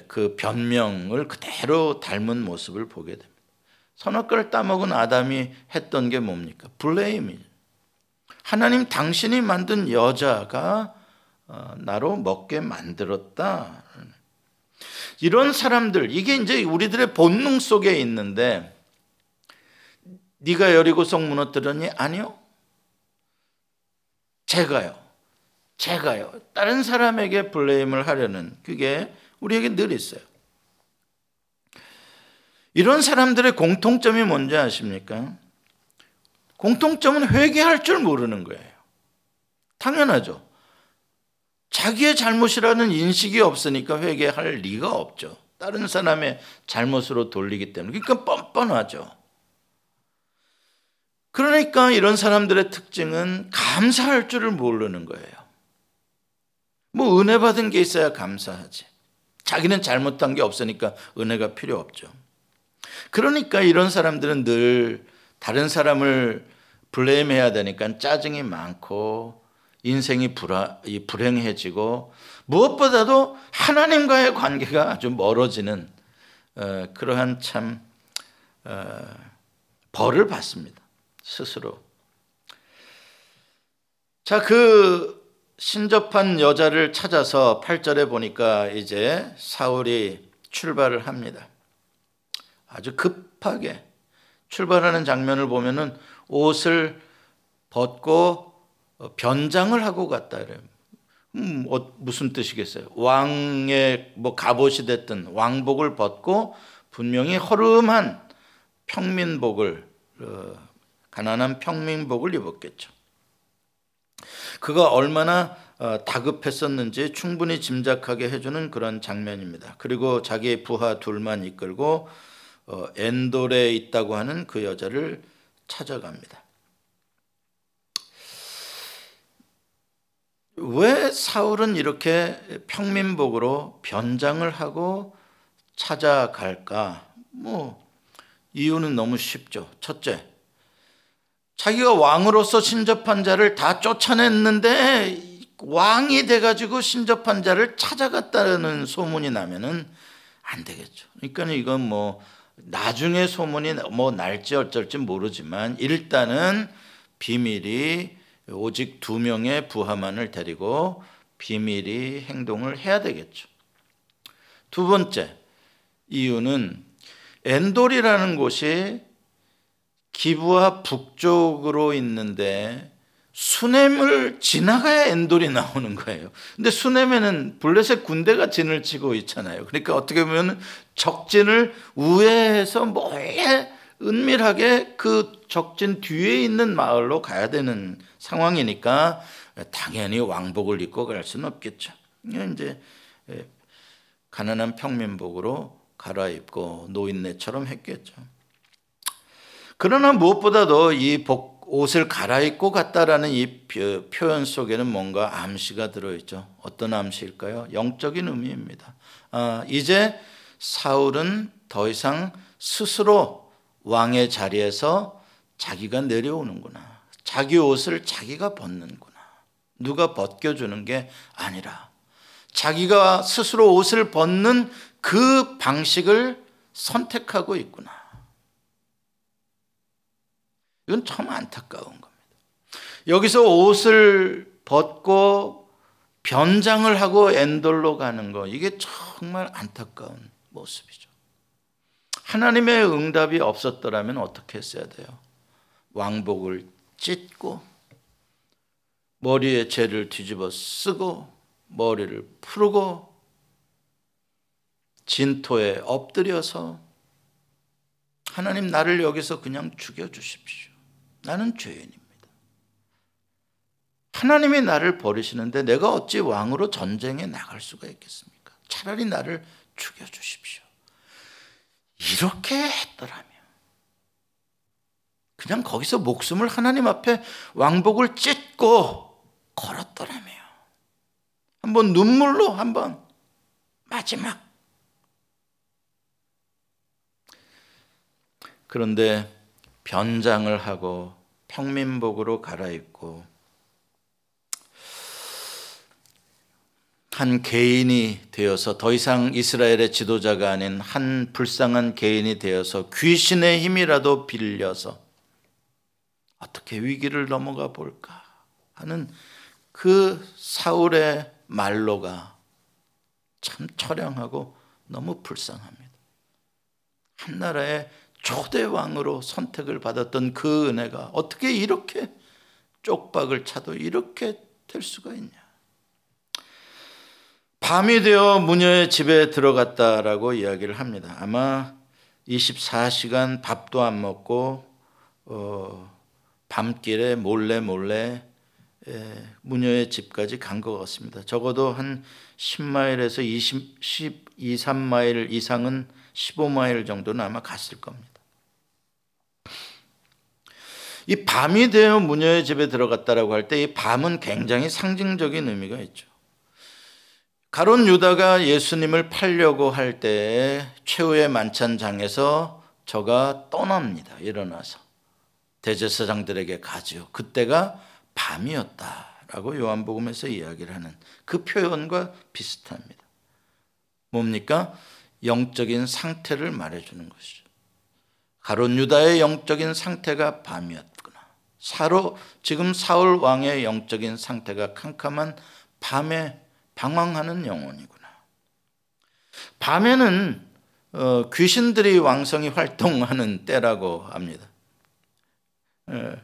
[0.10, 3.32] 그 변명을 그대로 닮은 모습을 보게 됩니다.
[3.96, 6.68] 선악과를 따먹은 아담이 했던 게 뭡니까?
[6.78, 7.40] 블레임이
[8.44, 10.94] 하나님 당신이 만든 여자가
[11.48, 13.84] 어, 나로 먹게 만들었다.
[15.22, 18.76] 이런 사람들 이게 이제 우리들의 본능 속에 있는데
[20.40, 21.92] 네가 여리고성 무너뜨렸니?
[21.96, 22.38] 아니요.
[24.48, 25.00] 제가요.
[25.78, 26.42] 제가요.
[26.54, 30.22] 다른 사람에게 블레임을 하려는 그게 우리에게 늘 있어요.
[32.74, 35.38] 이런 사람들의 공통점이 뭔지 아십니까?
[36.58, 38.72] 공통점은 회개할 줄 모르는 거예요.
[39.78, 40.51] 당연하죠.
[41.72, 45.38] 자기의 잘못이라는 인식이 없으니까 회개할 리가 없죠.
[45.58, 48.00] 다른 사람의 잘못으로 돌리기 때문에.
[48.00, 49.10] 그러니까 뻔뻔하죠.
[51.32, 55.32] 그러니까 이런 사람들의 특징은 감사할 줄을 모르는 거예요.
[56.92, 58.86] 뭐 은혜 받은 게 있어야 감사하지.
[59.46, 62.12] 자기는 잘못한 게 없으니까 은혜가 필요 없죠.
[63.12, 65.06] 그러니까 이런 사람들은 늘
[65.40, 66.46] 다른 사람을
[66.92, 69.41] 블레임해야 되니까 짜증이 많고
[69.84, 72.14] 인생이 불화, 불행해지고
[72.46, 75.90] 무엇보다도 하나님과의 관계가 아주 멀어지는
[76.56, 77.82] 어, 그러한 참
[78.64, 79.02] 어,
[79.92, 80.82] 벌을 받습니다.
[81.24, 81.82] 스스로.
[84.24, 85.22] 자, 그
[85.58, 91.48] 신접한 여자를 찾아서 8절에 보니까 이제 사울이 출발을 합니다.
[92.68, 93.84] 아주 급하게
[94.50, 97.02] 출발하는 장면을 보면은 옷을
[97.70, 98.51] 벗고 어,
[99.16, 100.60] 변장을 하고 갔다 그래요.
[101.36, 102.88] 음, 어, 무슨 뜻이겠어요?
[102.96, 106.56] 왕의 뭐 갑옷이 됐든 왕복을 벗고
[106.92, 108.22] 분명히 허름한
[108.88, 109.88] 평민복을
[110.20, 110.54] 어,
[111.10, 112.92] 가난한 평민복을 입었겠죠.
[114.60, 119.76] 그가 얼마나 어, 다급했었는지 충분히 짐작하게 해주는 그런 장면입니다.
[119.78, 122.10] 그리고 자기의 부하 둘만 이끌고
[122.68, 125.24] 어, 엔돌에 있다고 하는 그 여자를
[125.68, 126.44] 찾아갑니다.
[130.62, 135.16] 왜 사울은 이렇게 평민복으로 변장을 하고
[135.76, 137.08] 찾아갈까?
[137.32, 137.84] 뭐
[138.54, 139.70] 이유는 너무 쉽죠.
[139.80, 140.26] 첫째,
[141.58, 149.88] 자기가 왕으로서 신접한 자를 다 쫓아냈는데 왕이 돼가지고 신접한 자를 찾아갔다는 소문이 나면은
[150.44, 151.08] 안 되겠죠.
[151.20, 152.22] 그러니까 이건 뭐
[152.56, 156.70] 나중에 소문이 뭐 날지 어쩔지 모르지만 일단은
[157.20, 158.21] 비밀이
[158.54, 161.04] 오직 두 명의 부하만을 데리고
[161.38, 163.48] 비밀이 행동을 해야 되겠죠.
[164.70, 165.36] 두 번째
[166.10, 166.84] 이유는
[167.46, 169.02] 엔돌이라는 곳이
[170.14, 172.92] 기부와 북쪽으로 있는데
[173.34, 176.32] 수넴을 지나가야 엔돌이 나오는 거예요.
[176.56, 179.66] 근데 수넴에는 블레셋 군대가 진을 치고 있잖아요.
[179.66, 180.60] 그러니까 어떻게 보면
[180.96, 189.20] 적진을 우회해서 뭐에 은밀하게 그 적진 뒤에 있는 마을로 가야 되는 상황이니까
[189.72, 191.92] 당연히 왕복을 입고 갈 수는 없겠죠.
[192.24, 192.80] 이제
[194.30, 198.14] 가난한 평민복으로 갈아입고 노인네처럼 했겠죠.
[199.78, 203.62] 그러나 무엇보다도 이 복, 옷을 갈아입고 갔다라는 이
[204.12, 206.48] 표현 속에는 뭔가 암시가 들어있죠.
[206.62, 207.70] 어떤 암시일까요?
[207.74, 208.94] 영적인 의미입니다.
[209.32, 210.20] 아, 이제
[210.60, 213.52] 사울은 더 이상 스스로
[213.84, 215.24] 왕의 자리에서
[215.58, 216.91] 자기가 내려오는구나.
[217.32, 219.16] 자기 옷을 자기가 벗는구나.
[219.80, 221.90] 누가 벗겨주는 게 아니라
[222.52, 227.90] 자기가 스스로 옷을 벗는 그 방식을 선택하고 있구나.
[230.88, 232.10] 이건 참 안타까운 겁니다.
[233.08, 235.70] 여기서 옷을 벗고
[236.24, 241.10] 변장을 하고 엔돌로 가는 거, 이게 정말 안타까운 모습이죠.
[242.24, 245.08] 하나님의 응답이 없었더라면 어떻게 했어야 돼요?
[245.94, 246.71] 왕복을
[247.02, 247.66] 찢고,
[249.18, 251.36] 머리에 죄를 뒤집어 쓰고,
[251.68, 253.12] 머리를 풀고,
[255.08, 256.80] 진토에 엎드려서
[258.28, 260.72] 하나님 나를 여기서 그냥 죽여 주십시오.
[261.24, 262.00] 나는 죄인입니다.
[264.14, 268.54] 하나님이 나를 버리시는데 내가 어찌 왕으로 전쟁에 나갈 수가 있겠습니까?
[268.68, 269.44] 차라리 나를
[269.76, 270.64] 죽여 주십시오.
[271.98, 273.31] 이렇게 했더라면
[275.42, 277.24] 그냥 거기서 목숨을 하나님 앞에
[277.56, 279.20] 왕복을 찢고
[279.56, 280.28] 걸었더라면
[281.64, 283.04] 한번 눈물로 한번
[283.86, 284.40] 마지막.
[288.68, 289.28] 그런데
[289.84, 291.16] 변장을 하고
[291.48, 293.26] 평민복으로 갈아입고
[297.14, 305.11] 한 개인이 되어서 더 이상 이스라엘의 지도자가 아닌 한 불쌍한 개인이 되어서 귀신의 힘이라도 빌려서
[306.42, 308.24] 어떻게 위기를 넘어가 볼까
[308.74, 309.10] 하는
[309.72, 312.38] 그 사울의 말로가
[313.42, 315.92] 참 처량하고 너무 불쌍합니다.
[317.18, 317.90] 한 나라의
[318.22, 322.12] 초대 왕으로 선택을 받았던 그 은혜가 어떻게 이렇게
[322.84, 325.30] 쪽박을 차도 이렇게 될 수가 있냐?
[327.60, 331.16] 밤이 되어 무녀의 집에 들어갔다라고 이야기를 합니다.
[331.20, 331.74] 아마
[332.28, 334.66] 24시간 밥도 안 먹고
[335.26, 335.91] 어,
[336.52, 338.24] 밤길에 몰래 몰래
[338.90, 341.24] 예, 무녀의 집까지 간 것 같습니다.
[341.24, 342.04] 적어도 한
[342.36, 344.26] 10마일에서 20, 12,
[344.58, 348.08] 3마일 이상은 15마일 정도는 아마 갔을 겁니다.
[351.08, 356.06] 이 밤이 되어 무녀의 집에 들어갔다라고 할 때 이 밤은 굉장히 상징적인 의미가 있죠.
[357.52, 364.18] 가론 유다가 예수님을 팔려고 할 때 최후의 만찬장에서 저가 떠납니다.
[364.20, 364.81] 일어나서
[365.62, 367.08] 대제사장들에게 가지요.
[367.12, 367.82] 그때가
[368.16, 370.96] 밤이었다라고 요한복음에서 이야기를 하는
[371.26, 373.02] 그 표현과 비슷합니다.
[374.10, 374.74] 뭡니까?
[375.24, 377.44] 영적인 상태를 말해주는 것이죠.
[378.42, 381.20] 가론 유다의 영적인 상태가 밤이었구나.
[381.60, 385.38] 사로 지금 사울 왕의 영적인 상태가 캄캄한
[385.80, 386.40] 밤에
[386.74, 388.02] 방황하는 영혼이구나.
[389.60, 390.48] 밤에는
[390.94, 394.51] 어, 귀신들이 왕성히 활동하는 때라고 합니다.
[395.90, 396.16] 예.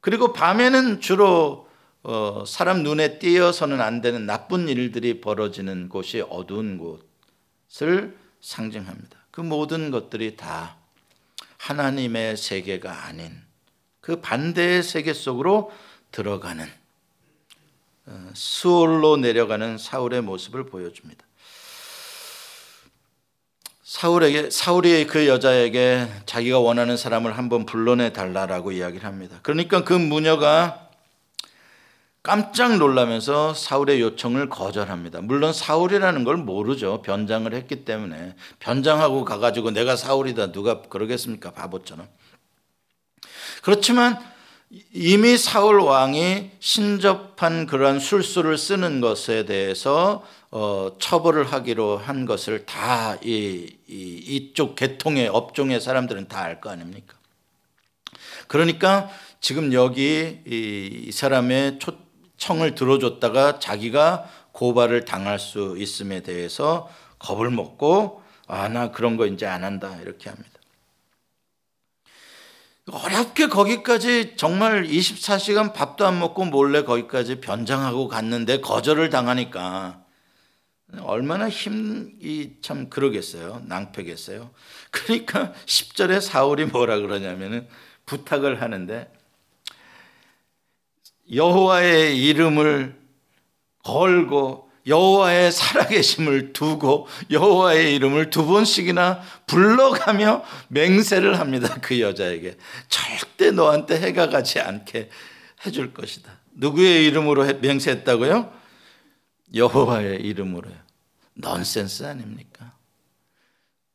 [0.00, 1.68] 그리고 밤에는 주로
[2.02, 9.18] 어, 사람 눈에 띄어서는 안 되는 나쁜 일들이 벌어지는 곳이 어두운 곳을 상징합니다.
[9.30, 10.76] 그 모든 것들이 다
[11.56, 13.32] 하나님의 세계가 아닌
[14.02, 15.72] 그 반대의 세계 속으로
[16.12, 16.66] 들어가는
[18.06, 21.23] 어, 수올로 내려가는 사울의 모습을 보여줍니다.
[23.84, 29.38] 사울에게 사울이 그 여자에게 자기가 원하는 사람을 한번 불러내 달라라고 이야기를 합니다.
[29.42, 30.88] 그러니까 그 무녀가
[32.22, 35.20] 깜짝 놀라면서 사울의 요청을 거절합니다.
[35.20, 37.02] 물론 사울이라는 걸 모르죠.
[37.02, 41.50] 변장을 했기 때문에 변장하고 가가지고 내가 사울이다 누가 그러겠습니까?
[41.50, 42.08] 바보처럼.
[43.62, 44.18] 그렇지만
[44.92, 53.16] 이미 사울 왕이 신접한 그러한 술수를 쓰는 것에 대해서 어, 처벌을 하기로 한 것을 다
[53.22, 57.14] 이, 이, 이 쪽 계통의 업종의 사람들은 다 알 거 아닙니까?
[58.48, 59.08] 그러니까
[59.40, 61.92] 지금 여기 이, 이 사람의 초
[62.36, 69.46] 청을 들어줬다가 자기가 고발을 당할 수 있음에 대해서 겁을 먹고 아 나 그런 거 이제
[69.46, 70.50] 안 한다 이렇게 합니다.
[72.90, 80.04] 어렵게 거기까지 정말 24시간 밥도 안 먹고 몰래 거기까지 변장하고 갔는데 거절을 당하니까
[81.00, 83.62] 얼마나 힘이 참 그러겠어요.
[83.66, 84.50] 낭패겠어요.
[84.90, 87.66] 그러니까 10절에 사울이 뭐라 그러냐면은
[88.04, 89.10] 부탁을 하는데
[91.32, 93.00] 여호와의 이름을
[93.82, 101.78] 걸고 여호와의 살아계심을 두고 여호와의 이름을 두 번씩이나 불러가며 맹세를 합니다.
[101.80, 102.56] 그 여자에게
[102.88, 105.08] 절대 너한테 해가 가지 않게
[105.64, 106.30] 해줄 것이다.
[106.54, 108.52] 누구의 이름으로 맹세했다고요?
[109.54, 110.74] 여호와의 이름으로요.
[111.34, 112.74] 넌센스 아닙니까?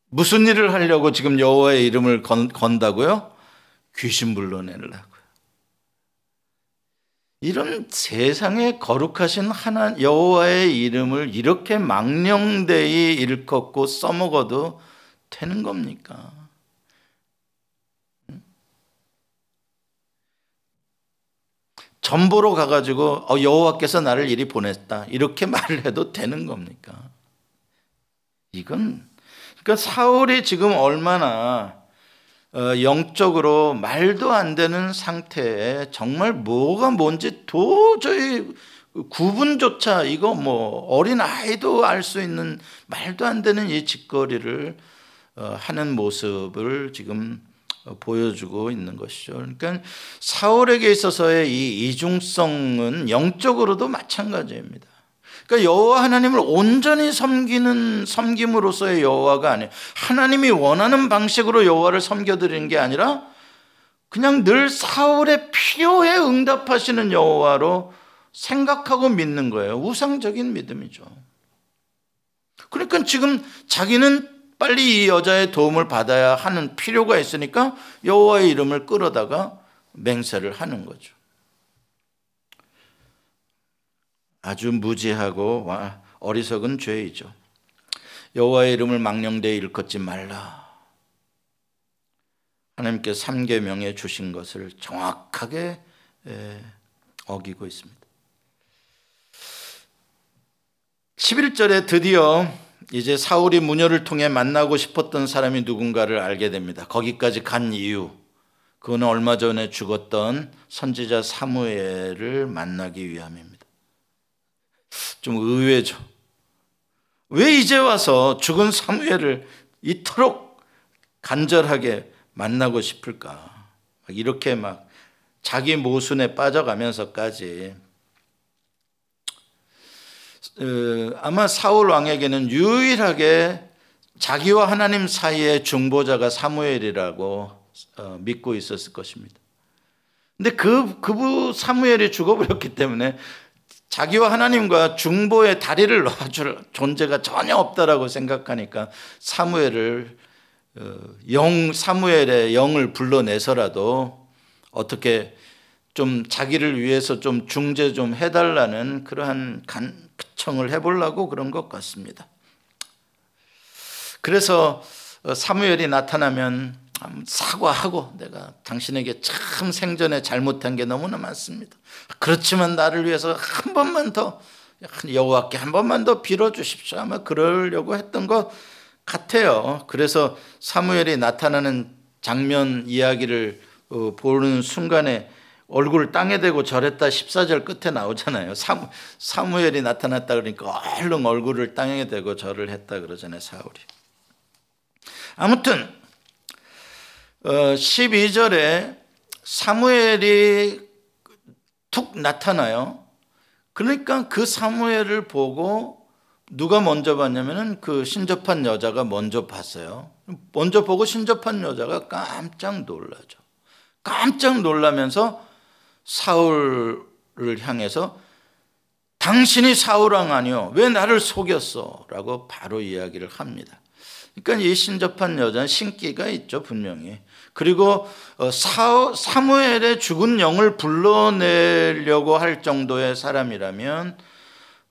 [0.09, 3.35] 무슨 일을 하려고 지금 여호와의 이름을 건, 건다고요?
[3.97, 5.08] 귀신 불러내려고요.
[7.41, 14.81] 이런 세상에 거룩하신 하나 여호와의 이름을 이렇게 망령되이 일컫고 써먹어도
[15.29, 16.33] 되는 겁니까?
[22.01, 27.09] 전보로 가가지고 어, 여호와께서 나를 이리 보냈다 이렇게 말을 해도 되는 겁니까?
[28.51, 29.07] 이건
[29.63, 31.78] 그러니까 사울이 지금 얼마나 어,
[32.53, 38.47] 영적으로 말도 안 되는 상태에 정말 뭐가 뭔지 도저히
[39.09, 44.75] 구분조차 이거 뭐 어린 아이도 알 수 있는 말도 안 되는 이 짓거리를
[45.35, 47.41] 어, 하는 모습을 지금
[47.85, 49.33] 어, 보여주고 있는 것이죠.
[49.33, 49.81] 그러니까
[50.19, 54.87] 사울에게 있어서의 이 이중성은 영적으로도 마찬가지입니다.
[55.49, 59.71] 그러니까 여호와 하나님을 온전히 섬기는 섬김으로서의 여호와가 아니에요.
[59.95, 63.23] 하나님이 원하는 방식으로 여호와를 섬겨 드리는 게 아니라
[64.09, 67.93] 그냥 늘 사울의 필요에 응답하시는 여호와로
[68.31, 69.73] 생각하고 믿는 거예요.
[69.79, 71.03] 우상적인 믿음이죠.
[72.69, 79.57] 그러니까 지금 자기는 빨리 이 여자의 도움을 받아야 하는 필요가 있으니까 여호와의 이름을 끌어다가
[79.93, 81.18] 맹세를 하는 거죠.
[84.41, 85.71] 아주 무지하고
[86.19, 87.33] 어리석은 죄이죠.
[88.35, 90.69] 여호와의 이름을 망령되이 일컫지 말라.
[92.77, 95.79] 하나님께 삼계명에 주신 것을 정확하게
[97.25, 97.99] 어기고 있습니다.
[101.17, 102.47] 11절에 드디어
[102.93, 106.87] 이제 사울이 무녀를 통해 만나고 싶었던 사람이 누군가를 알게 됩니다.
[106.87, 108.11] 거기까지 간 이유.
[108.79, 113.48] 그거는 얼마 전에 죽었던 선지자 사무엘을 만나기 위함입니다.
[115.21, 115.97] 좀 의외죠.
[117.29, 119.47] 왜 이제 와서 죽은 사무엘을
[119.81, 120.61] 이토록
[121.21, 123.67] 간절하게 만나고 싶을까?
[124.09, 124.87] 이렇게 막
[125.41, 127.75] 자기 모순에 빠져가면서까지
[130.59, 133.63] 어, 아마 사울 왕에게는 유일하게
[134.17, 137.51] 자기와 하나님 사이의 중보자가 사무엘이라고
[137.97, 139.35] 어, 믿고 있었을 것입니다.
[140.37, 143.17] 근데 그, 그 사무엘이 죽어버렸기 때문에
[143.89, 150.17] 자기와 하나님과 중보의 다리를 놔줄 존재가 전혀 없다라고 생각하니까 사무엘을
[150.77, 150.95] 어,
[151.31, 154.27] 영 사무엘의 영을 불러내서라도
[154.71, 155.35] 어떻게
[155.95, 162.27] 좀 자기를 위해서 좀 중재 좀 해달라는 그러한 간 청을 해보려고 그런 것 같습니다.
[164.21, 164.83] 그래서
[165.23, 166.77] 어, 사무엘이 나타나면
[167.25, 171.75] 사과하고 내가 당신에게 참 생전에 잘못한 게 너무나 많습니다.
[172.19, 174.41] 그렇지만 나를 위해서 한 번만 더
[175.11, 176.99] 여호와께 한 번만 더 빌어 주십시오.
[176.99, 178.51] 아마 그러려고 했던 것
[179.05, 179.85] 같아요.
[179.87, 185.29] 그래서 사무엘이 나타나는 장면 이야기를 어, 보는 순간에
[185.67, 188.55] 얼굴을 땅에 대고 절했다 14절 끝에 나오잖아요.
[188.55, 188.87] 사무,
[189.19, 193.39] 사무엘이 나타났다 그러니까 얼른 얼굴을 땅에 대고 절을 했다 그러잖아요.
[193.39, 193.79] 사울이.
[195.35, 195.98] 아무튼
[197.43, 198.95] 12절에 어,
[199.43, 200.81] 사무엘이
[201.91, 203.05] 툭 나타나요.
[203.73, 206.07] 그러니까 그 사무엘을 보고
[206.51, 210.11] 누가 먼저 봤냐면은 그 신접한 여자가 먼저 봤어요.
[210.51, 213.39] 먼저 보고 신접한 여자가 깜짝 놀라죠.
[214.03, 215.45] 깜짝 놀라면서
[216.03, 217.05] 사울을
[217.59, 218.19] 향해서
[219.19, 220.71] 당신이 사울왕 아니요.
[220.75, 222.07] 왜 나를 속였어?
[222.09, 223.79] 라고 바로 이야기를 합니다.
[224.43, 227.19] 그러니까 이 신접한 여자는 신기가 있죠, 분명히.
[227.59, 228.07] 그리고
[228.37, 234.17] 어, 사무엘의 죽은 영을 불러내려고 할 정도의 사람이라면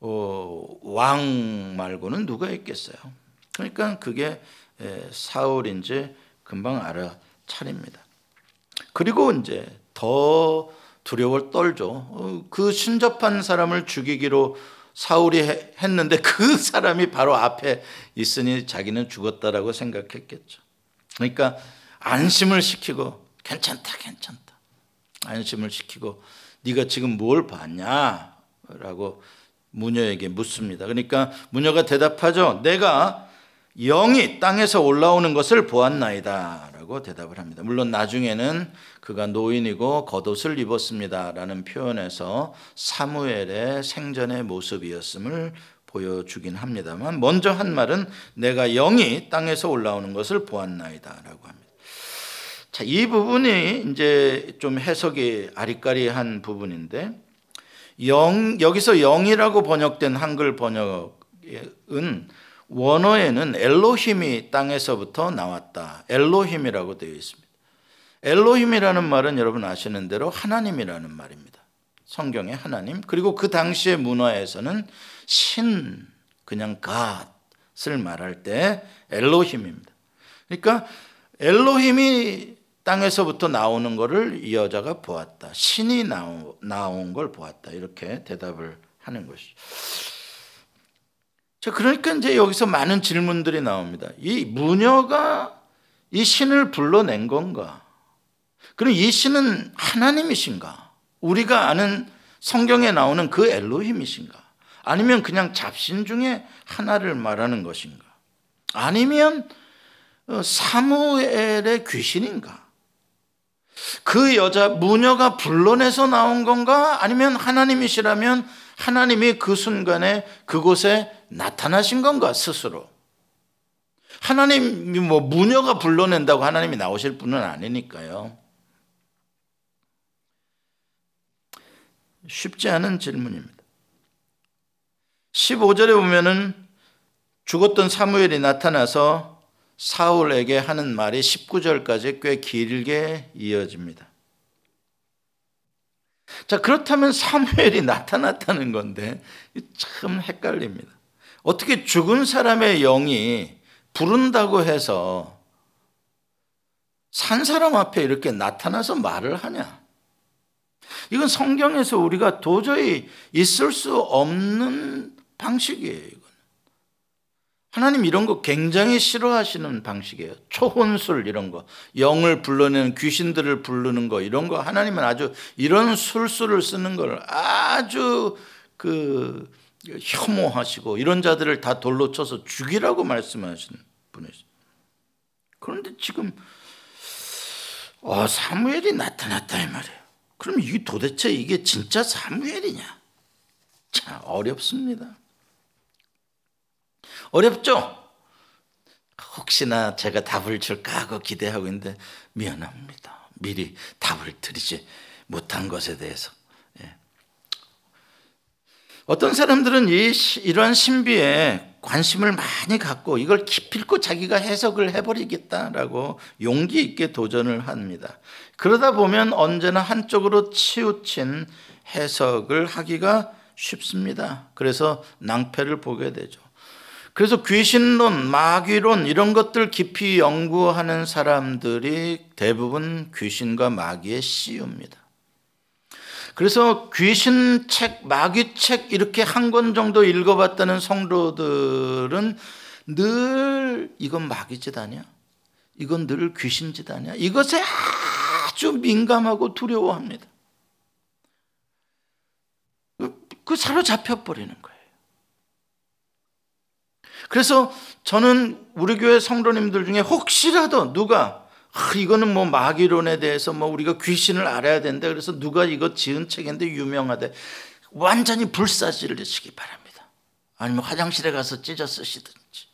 [0.00, 2.98] 어, 왕 말고는 누가 있겠어요.
[3.54, 4.42] 그러니까 그게
[5.10, 8.04] 사울인지 금방 알아차립니다.
[8.92, 10.68] 그리고 이제 더
[11.04, 11.90] 두려움을 떨죠.
[11.90, 14.56] 어, 그 신접한 사람을 죽이기로
[14.92, 15.40] 사울이
[15.82, 17.82] 했는데 그 사람이 바로 앞에
[18.14, 20.60] 있으니 자기는 죽었다라고 생각했겠죠.
[21.16, 21.56] 그러니까
[22.00, 24.40] 안심을 시키고 괜찮다 괜찮다
[25.26, 26.22] 안심을 시키고
[26.62, 29.22] 네가 지금 뭘 봤냐라고
[29.70, 30.86] 무녀에게 묻습니다.
[30.86, 32.60] 그러니까 무녀가 대답하죠.
[32.62, 33.28] 내가
[33.78, 36.70] 영이 땅에서 올라오는 것을 보았나이다.
[36.72, 37.62] 라고 대답을 합니다.
[37.62, 41.32] 물론 나중에는 그가 노인이고 겉옷을 입었습니다.
[41.32, 45.52] 라는 표현에서 사무엘의 생전의 모습이었음을
[45.86, 51.22] 보여주긴 합니다만 먼저 한 말은 내가 영이 땅에서 올라오는 것을 보았나이다.
[51.24, 51.67] 라고 합니다.
[52.78, 57.10] 자, 이 부분이 이제 좀 해석이 아리까리한 부분인데
[58.06, 62.28] 영, 여기서 영이라고 번역된 한글 번역은
[62.68, 66.04] 원어에는 엘로힘이 땅에서부터 나왔다.
[66.08, 67.48] 엘로힘이라고 되어 있습니다.
[68.22, 71.60] 엘로힘이라는 말은 여러분 아시는 대로 하나님이라는 말입니다.
[72.06, 73.00] 성경의 하나님.
[73.00, 74.86] 그리고 그 당시의 문화에서는
[75.26, 76.06] 신,
[76.44, 79.90] 그냥 God을 말할 때 엘로힘입니다.
[80.46, 80.86] 그러니까
[81.40, 82.57] 엘로힘이
[82.88, 85.50] 땅에서부터 나오는 것을 이 여자가 보았다.
[85.52, 87.70] 신이 나온 걸 보았다.
[87.72, 89.54] 이렇게 대답을 하는 것이죠.
[91.60, 94.08] 자, 그러니까 이제 여기서 많은 질문들이 나옵니다.
[94.16, 95.60] 이 무녀가
[96.10, 97.84] 이 신을 불러낸 건가?
[98.74, 100.90] 그럼 이 신은 하나님이신가?
[101.20, 102.10] 우리가 아는
[102.40, 104.32] 성경에 나오는 그 엘로힘이신가?
[104.84, 108.02] 아니면 그냥 잡신 중에 하나를 말하는 것인가?
[108.72, 109.46] 아니면
[110.26, 112.67] 어, 사무엘의 귀신인가?
[114.04, 117.02] 그 여자 무녀가 불러내서 나온 건가?
[117.02, 122.88] 아니면 하나님이시라면 하나님이 그 순간에 그곳에 나타나신 건가 스스로?
[124.20, 128.36] 하나님이 뭐 무녀가 불러낸다고 하나님이 나오실 분은 아니니까요.
[132.28, 133.54] 쉽지 않은 질문입니다.
[135.32, 136.68] 15절에 보면은
[137.44, 139.37] 죽었던 사무엘이 나타나서
[139.78, 144.06] 사울에게 하는 말이 19절까지 꽤 길게 이어집니다.
[146.46, 149.22] 자, 그렇다면 사무엘이 나타났다는 건데
[149.76, 150.90] 참 헷갈립니다.
[151.42, 153.56] 어떻게 죽은 사람의 영이
[153.94, 155.38] 부른다고 해서
[157.10, 159.80] 산 사람 앞에 이렇게 나타나서 말을 하냐?
[161.10, 166.17] 이건 성경에서 우리가 도저히 있을 수 없는 방식이에요.
[167.70, 170.34] 하나님 이런 거 굉장히 싫어하시는 방식이에요.
[170.48, 171.66] 초혼술 이런 거,
[171.96, 178.36] 영을 불러내는 귀신들을 부르는 거 이런 거 하나님은 아주 이런 술수를 쓰는 걸 아주
[178.76, 179.50] 그
[180.00, 183.80] 혐오하시고 이런 자들을 다 돌로 쳐서 죽이라고 말씀하시는
[184.12, 184.46] 분이죠.
[185.58, 186.32] 그런데 지금
[188.00, 189.98] 어, 사무엘이 나타났다 이 말이에요.
[190.38, 192.98] 그럼 이게 도대체 이게 진짜 사무엘이냐?
[193.90, 195.16] 참 어렵습니다.
[197.30, 197.96] 어렵죠?
[199.36, 201.96] 혹시나 제가 답을 줄까 하고 기대하고 있는데
[202.32, 203.28] 미안합니다.
[203.34, 204.86] 미리 답을 드리지
[205.26, 206.32] 못한 것에 대해서.
[209.08, 210.12] 어떤 사람들은 이,
[210.44, 218.18] 이러한 신비에 관심을 많이 갖고 이걸 기필코 자기가 해석을 해버리겠다라고 용기 있게 도전을 합니다.
[218.58, 221.46] 그러다 보면 언제나 한쪽으로 치우친
[221.94, 224.48] 해석을 하기가 쉽습니다.
[224.52, 226.42] 그래서 낭패를 보게 되죠.
[227.18, 234.96] 그래서 귀신론, 마귀론 이런 것들 깊이 연구하는 사람들이 대부분 귀신과 마귀에 씌웁니다.
[236.36, 242.38] 그래서 귀신 책, 마귀 책 이렇게 한 권 정도 읽어봤다는 성도들은
[242.86, 245.02] 늘 이건 마귀 짓 아니야?
[245.76, 247.14] 이건 늘 귀신 짓 아니야?
[247.16, 247.60] 이것에
[248.46, 250.24] 아주 민감하고 두려워합니다.
[253.44, 254.67] 그 사로잡혀 버리는 거예요.
[257.28, 257.72] 그래서
[258.04, 264.46] 저는 우리 교회 성도님들 중에 혹시라도 누가 아, 이거는 뭐 마귀론에 대해서 뭐 우리가 귀신을
[264.46, 265.08] 알아야 된다.
[265.08, 267.32] 그래서 누가 이거 지은 책인데 유명하대.
[267.90, 270.08] 완전히 불사지르시기 바랍니다.
[270.56, 272.68] 아니면 화장실에 가서 찢어 쓰시든지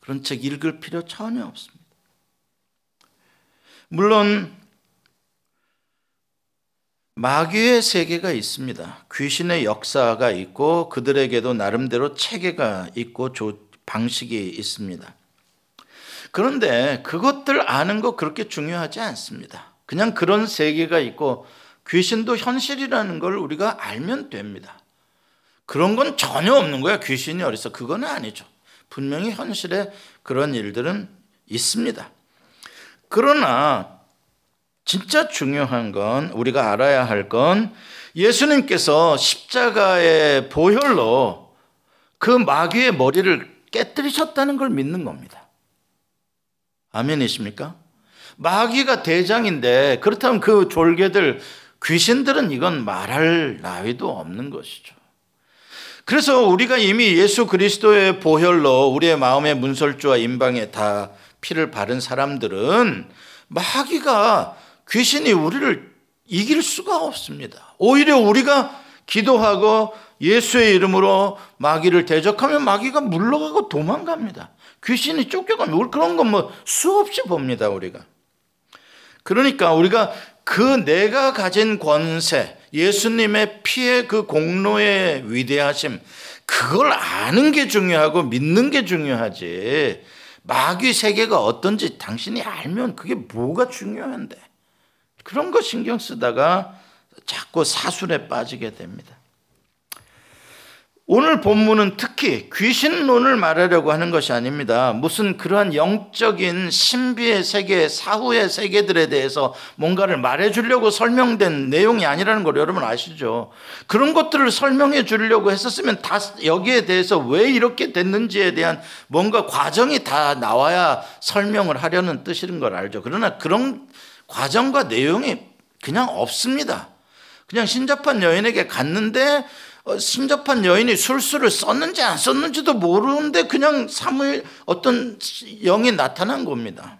[0.00, 1.84] 그런 책 읽을 필요 전혀 없습니다.
[3.88, 4.56] 물론
[7.18, 9.06] 마귀의 세계가 있습니다.
[9.14, 13.32] 귀신의 역사가 있고 그들에게도 나름대로 체계가 있고
[13.86, 15.14] 방식이 있습니다.
[16.30, 19.72] 그런데 그것들 아는 거 그렇게 중요하지 않습니다.
[19.86, 21.46] 그냥 그런 세계가 있고
[21.88, 24.78] 귀신도 현실이라는 걸 우리가 알면 됩니다.
[25.64, 27.00] 그런 건 전혀 없는 거야.
[27.00, 27.72] 귀신이 어디서.
[27.72, 28.44] 그건 아니죠.
[28.90, 29.90] 분명히 현실에
[30.22, 31.08] 그런 일들은
[31.46, 32.10] 있습니다.
[33.08, 33.95] 그러나
[34.86, 37.74] 진짜 중요한 건 우리가 알아야 할 건
[38.14, 41.54] 예수님께서 십자가의 보혈로
[42.18, 45.48] 그 마귀의 머리를 깨뜨리셨다는 걸 믿는 겁니다.
[46.92, 47.74] 아멘이십니까?
[48.36, 51.40] 마귀가 대장인데 그렇다면 그 졸개들
[51.84, 54.94] 귀신들은 이건 말할 나위도 없는 것이죠.
[56.06, 61.10] 그래서 우리가 이미 예수 그리스도의 보혈로 우리의 마음의 문설주와 임방에 다
[61.40, 63.08] 피를 바른 사람들은
[63.48, 64.56] 마귀가
[64.90, 65.94] 귀신이 우리를
[66.26, 67.74] 이길 수가 없습니다.
[67.78, 74.50] 오히려 우리가 기도하고 예수의 이름으로 마귀를 대적하면 마귀가 물러가고 도망갑니다.
[74.84, 78.04] 귀신이 쫓겨가면 그런 건 뭐 수없이 봅니다, 우리가.
[79.22, 80.12] 그러니까 우리가
[80.44, 86.00] 그 내가 가진 권세, 예수님의 피의 그 공로의 위대하심,
[86.46, 90.02] 그걸 아는 게 중요하고 믿는 게 중요하지.
[90.44, 94.36] 마귀 세계가 어떤지 당신이 알면 그게 뭐가 중요한데.
[95.26, 96.78] 그런 거 신경 쓰다가
[97.26, 99.16] 자꾸 사술에 빠지게 됩니다.
[101.08, 104.92] 오늘 본문은 특히 귀신론을 말하려고 하는 것이 아닙니다.
[104.92, 112.56] 무슨 그러한 영적인 신비의 세계, 사후의 세계들에 대해서 뭔가를 말해 주려고 설명된 내용이 아니라는 걸
[112.56, 113.50] 여러분 아시죠?
[113.88, 120.34] 그런 것들을 설명해 주려고 했었으면 다 여기에 대해서 왜 이렇게 됐는지에 대한 뭔가 과정이 다
[120.34, 123.02] 나와야 설명을 하려는 뜻인 걸 알죠.
[123.02, 123.88] 그러나 그런
[124.26, 125.38] 과정과 내용이
[125.82, 126.88] 그냥 없습니다.
[127.46, 129.44] 그냥 신접한 여인에게 갔는데
[129.84, 135.18] 어, 신접한 여인이 술수를 썼는지 안 썼는지도 모르는데 그냥 사무엘 어떤
[135.62, 136.98] 영이 나타난 겁니다.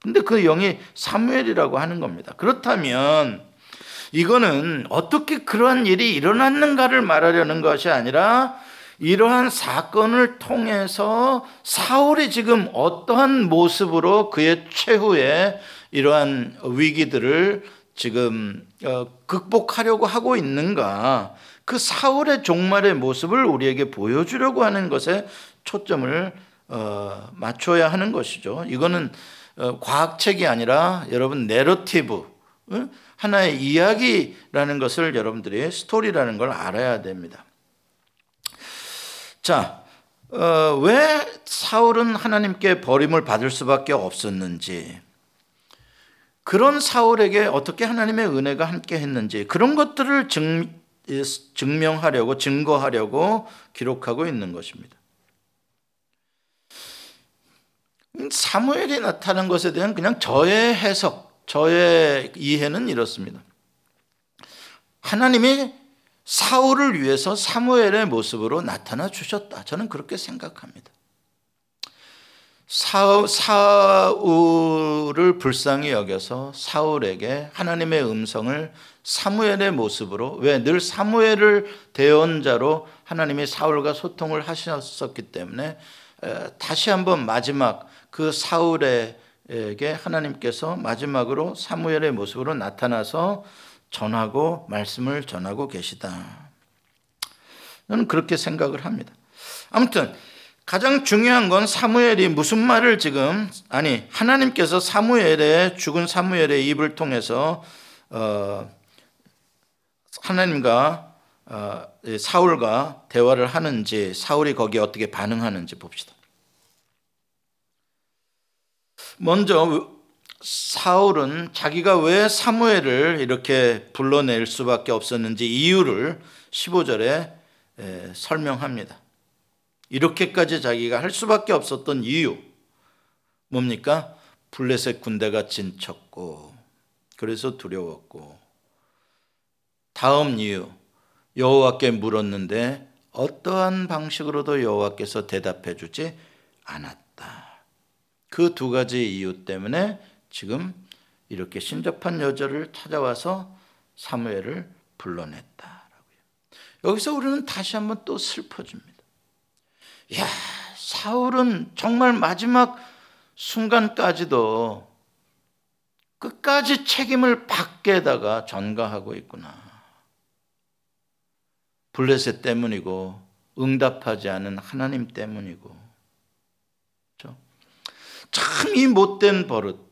[0.00, 2.32] 근데 그 영이 사무엘이라고 하는 겁니다.
[2.38, 3.42] 그렇다면
[4.12, 8.56] 이거는 어떻게 그러한 일이 일어났는가를 말하려는 것이 아니라
[8.98, 15.60] 이러한 사건을 통해서 사울이 지금 어떠한 모습으로 그의 최후의
[15.90, 17.64] 이러한 위기들을
[17.94, 21.34] 지금 어, 극복하려고 하고 있는가
[21.64, 25.26] 그 사울의 종말의 모습을 우리에게 보여주려고 하는 것에
[25.64, 26.32] 초점을
[26.68, 28.64] 어, 맞춰야 하는 것이죠.
[28.68, 29.10] 이거는
[29.56, 32.26] 어, 과학책이 아니라 여러분 내러티브
[33.16, 37.44] 하나의 이야기라는 것을 여러분들이 스토리라는 걸 알아야 됩니다.
[39.42, 39.82] 자,
[40.30, 45.00] 어, 왜 사울은 하나님께 버림을 받을 수밖에 없었는지,
[46.48, 50.80] 그런 사울에게 어떻게 하나님의 은혜가 함께 했는지, 그런 것들을 증,
[51.54, 54.96] 증명하려고 증거하려고 기록하고 있는 것입니다.
[58.30, 63.42] 사무엘이 나타난 것에 대한 그냥 저의 해석, 저의 이해는 이렇습니다.
[65.02, 65.74] 하나님이
[66.24, 69.64] 사울을 위해서 사무엘의 모습으로 나타나 주셨다.
[69.64, 70.90] 저는 그렇게 생각합니다.
[72.70, 78.70] 사, 사울을 불쌍히 여겨서 사울에게 하나님의 음성을
[79.02, 85.78] 사무엘의 모습으로 왜 늘 사무엘을 대언자로 하나님이 사울과 소통을 하셨었기 때문에
[86.58, 93.44] 다시 한번 마지막 그 사울에게 하나님께서 마지막으로 사무엘의 모습으로 나타나서
[93.90, 96.50] 전하고 말씀을 전하고 계시다.
[97.88, 99.14] 저는 그렇게 생각을 합니다.
[99.70, 100.14] 아무튼
[100.68, 107.64] 가장 중요한 건 사무엘이 무슨 말을 지금 아니 하나님께서 사무엘의 죽은 사무엘의 입을 통해서
[108.10, 108.70] 어,
[110.20, 111.14] 하나님과
[111.46, 111.86] 어,
[112.20, 116.12] 사울과 대화를 하는지 사울이 거기에 어떻게 반응하는지 봅시다.
[119.16, 119.88] 먼저
[120.42, 127.32] 사울은 자기가 왜 사무엘을 이렇게 불러낼 수밖에 없었는지 이유를 15절에
[128.12, 129.07] 설명합니다.
[129.88, 132.38] 이렇게까지 자기가 할 수밖에 없었던 이유
[133.48, 134.14] 뭡니까?
[134.50, 136.54] 블레셋 군대가 진쳤고
[137.16, 138.38] 그래서 두려웠고
[139.92, 140.70] 다음 이유
[141.36, 146.16] 여호와께 물었는데 어떠한 방식으로도 여호와께서 대답해 주지
[146.64, 147.62] 않았다.
[148.30, 150.74] 그 두 가지 이유 때문에 지금
[151.28, 153.56] 이렇게 신접한 여자를 찾아와서
[153.96, 156.18] 사무엘을 불러냈다라고요.
[156.84, 158.97] 여기서 우리는 다시 한번 또 슬퍼집니다.
[160.16, 160.26] 야,
[160.76, 162.78] 사울은 정말 마지막
[163.34, 164.88] 순간까지도
[166.18, 169.54] 끝까지 책임을 받게다가 전가하고 있구나.
[171.92, 173.20] 블레셋 때문이고
[173.58, 175.88] 응답하지 않은 하나님 때문이고
[178.30, 179.88] 참이 못된 버릇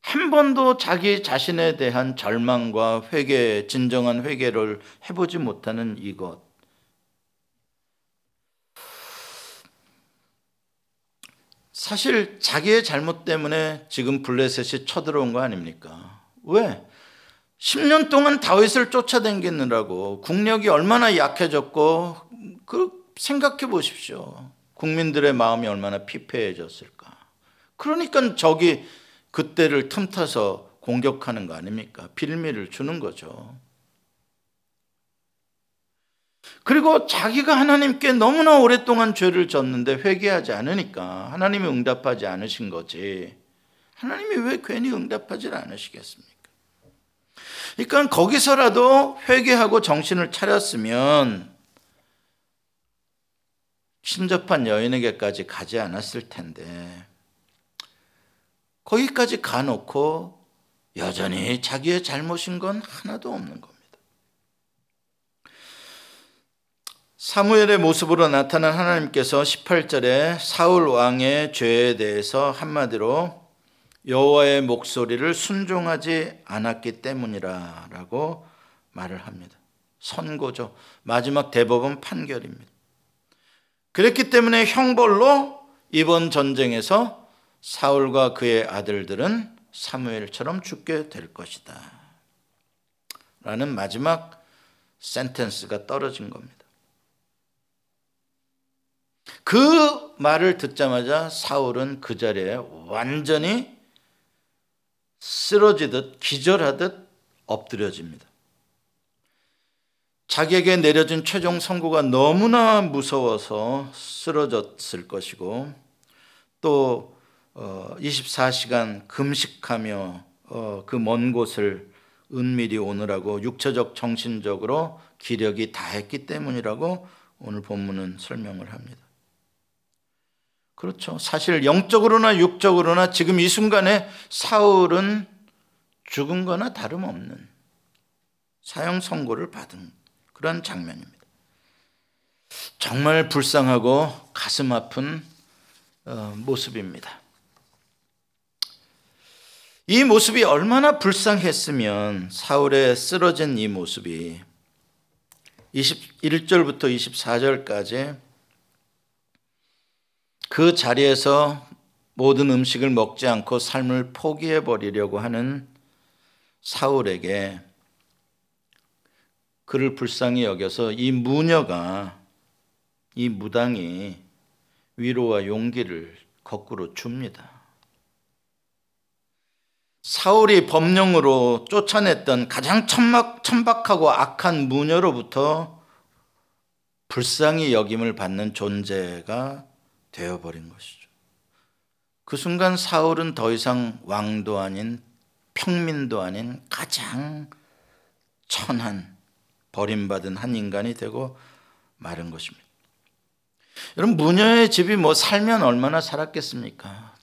[0.00, 6.47] 한 번도 자기 자신에 대한 절망과 회개, 진정한 회개를 해보지 못하는 이것.
[11.88, 16.20] 사실 자기의 잘못 때문에 지금 블레셋이 쳐들어온 거 아닙니까?
[16.44, 16.84] 왜?
[17.58, 22.16] 10년 동안 다윗을 쫓아다니느라고 국력이 얼마나 약해졌고
[22.66, 24.50] 그 생각해 보십시오.
[24.74, 27.16] 국민들의 마음이 얼마나 피폐해졌을까.
[27.78, 28.84] 그러니까 적이
[29.30, 32.10] 그때를 틈타서 공격하는 거 아닙니까?
[32.14, 33.56] 빌미를 주는 거죠.
[36.64, 43.36] 그리고 자기가 하나님께 너무나 오랫동안 죄를 졌는데 회개하지 않으니까 하나님이 응답하지 않으신 거지.
[43.94, 46.32] 하나님이 왜 괜히 응답하지 않으시겠습니까?
[47.76, 51.56] 그러니까 거기서라도 회개하고 정신을 차렸으면
[54.02, 57.06] 신접한 여인에게까지 가지 않았을 텐데
[58.84, 60.46] 거기까지 가놓고
[60.96, 63.77] 여전히 자기의 잘못인 건 하나도 없는 겁니다.
[67.18, 73.44] 사무엘의 모습으로 나타난 하나님께서 18절에 사울 왕의 죄에 대해서 한마디로
[74.06, 78.46] 여호와의 목소리를 순종하지 않았기 때문이라라고
[78.92, 79.58] 말을 합니다.
[79.98, 80.76] 선고죠.
[81.02, 82.70] 마지막 대법원 판결입니다.
[83.90, 85.60] 그랬기 때문에 형벌로
[85.90, 87.28] 이번 전쟁에서
[87.60, 91.74] 사울과 그의 아들들은 사무엘처럼 죽게 될 것이다.
[93.42, 94.46] 라는 마지막
[95.00, 96.57] 센텐스가 떨어진 겁니다.
[99.44, 103.76] 그 말을 듣자마자 사울은 그 자리에 완전히
[105.20, 107.08] 쓰러지듯 기절하듯
[107.46, 108.26] 엎드려집니다.
[110.28, 115.72] 자기에게 내려진 최종 선고가 너무나 무서워서 쓰러졌을 것이고
[116.60, 117.16] 또
[117.54, 121.90] 24시간 어, 금식하며 어, 그먼 곳을
[122.32, 127.08] 은밀히 오느라고 육체적 정신적으로 기력이 다했기 때문이라고
[127.40, 129.07] 오늘 본문은 설명을 합니다.
[130.78, 131.18] 그렇죠.
[131.18, 135.26] 사실 영적으로나 육적으로나 지금 이 순간에 사울은
[136.04, 137.48] 죽은 거나 다름없는
[138.62, 139.90] 사형 선고를 받은
[140.32, 141.18] 그런 장면입니다.
[142.78, 145.24] 정말 불쌍하고 가슴 아픈
[146.04, 147.22] 어, 모습입니다.
[149.88, 154.40] 이 모습이 얼마나 불쌍했으면 사울의 쓰러진 이 모습이
[155.74, 158.27] 21절부터 24절까지
[160.48, 161.66] 그 자리에서
[162.14, 165.68] 모든 음식을 먹지 않고 삶을 포기해 버리려고 하는
[166.62, 167.60] 사울에게
[169.64, 172.18] 그를 불쌍히 여겨서 이 무녀가
[173.14, 174.16] 이 무당이
[174.96, 177.58] 위로와 용기를 거꾸로 줍니다.
[180.02, 185.84] 사울이 법령으로 쫓아냈던 가장 천막, 천박하고 악한 무녀로부터
[187.08, 189.67] 불쌍히 여김을 받는 존재가
[190.18, 191.08] 되어버린 것이죠.
[192.24, 195.00] 그 순간 사울은 더 이상 왕도 아닌
[195.54, 197.48] 평민도 아닌 가장
[198.48, 199.16] 천한
[199.72, 201.38] 버림받은 한 인간이 되고
[201.96, 202.66] 마른 것입니다.
[203.96, 207.14] 여러분 무녀의 집이 뭐 살면 얼마나 살았겠습니까?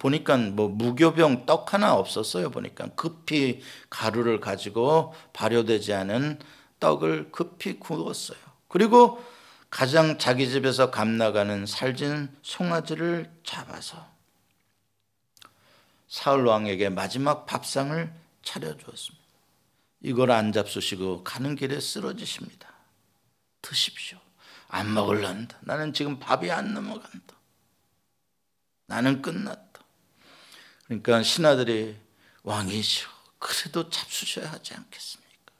[0.00, 2.50] 보니까 뭐 무교병 떡 하나 없었어요.
[2.50, 6.40] 보니까 급히 가루를 가지고 발효되지 않은
[6.80, 8.38] 떡을 급히 구웠어요.
[8.66, 9.22] 그리고
[9.70, 14.10] 가장 자기 집에서 감나가는 살진 송아지를 잡아서
[16.08, 18.12] 사울 왕에게 마지막 밥상을
[18.42, 19.24] 차려 주었습니다.
[20.00, 22.68] 이걸 안 잡수시고 가는 길에 쓰러지십니다.
[23.62, 24.18] 드십시오.
[24.68, 25.58] 안 먹을란다.
[25.60, 27.36] 나는 지금 밥이 안 넘어간다.
[28.86, 29.80] 나는 끝났다.
[30.84, 31.96] 그러니까 신하들이
[32.42, 33.08] 왕이시오.
[33.38, 35.52] 그래도 잡수셔야 하지 않겠습니까?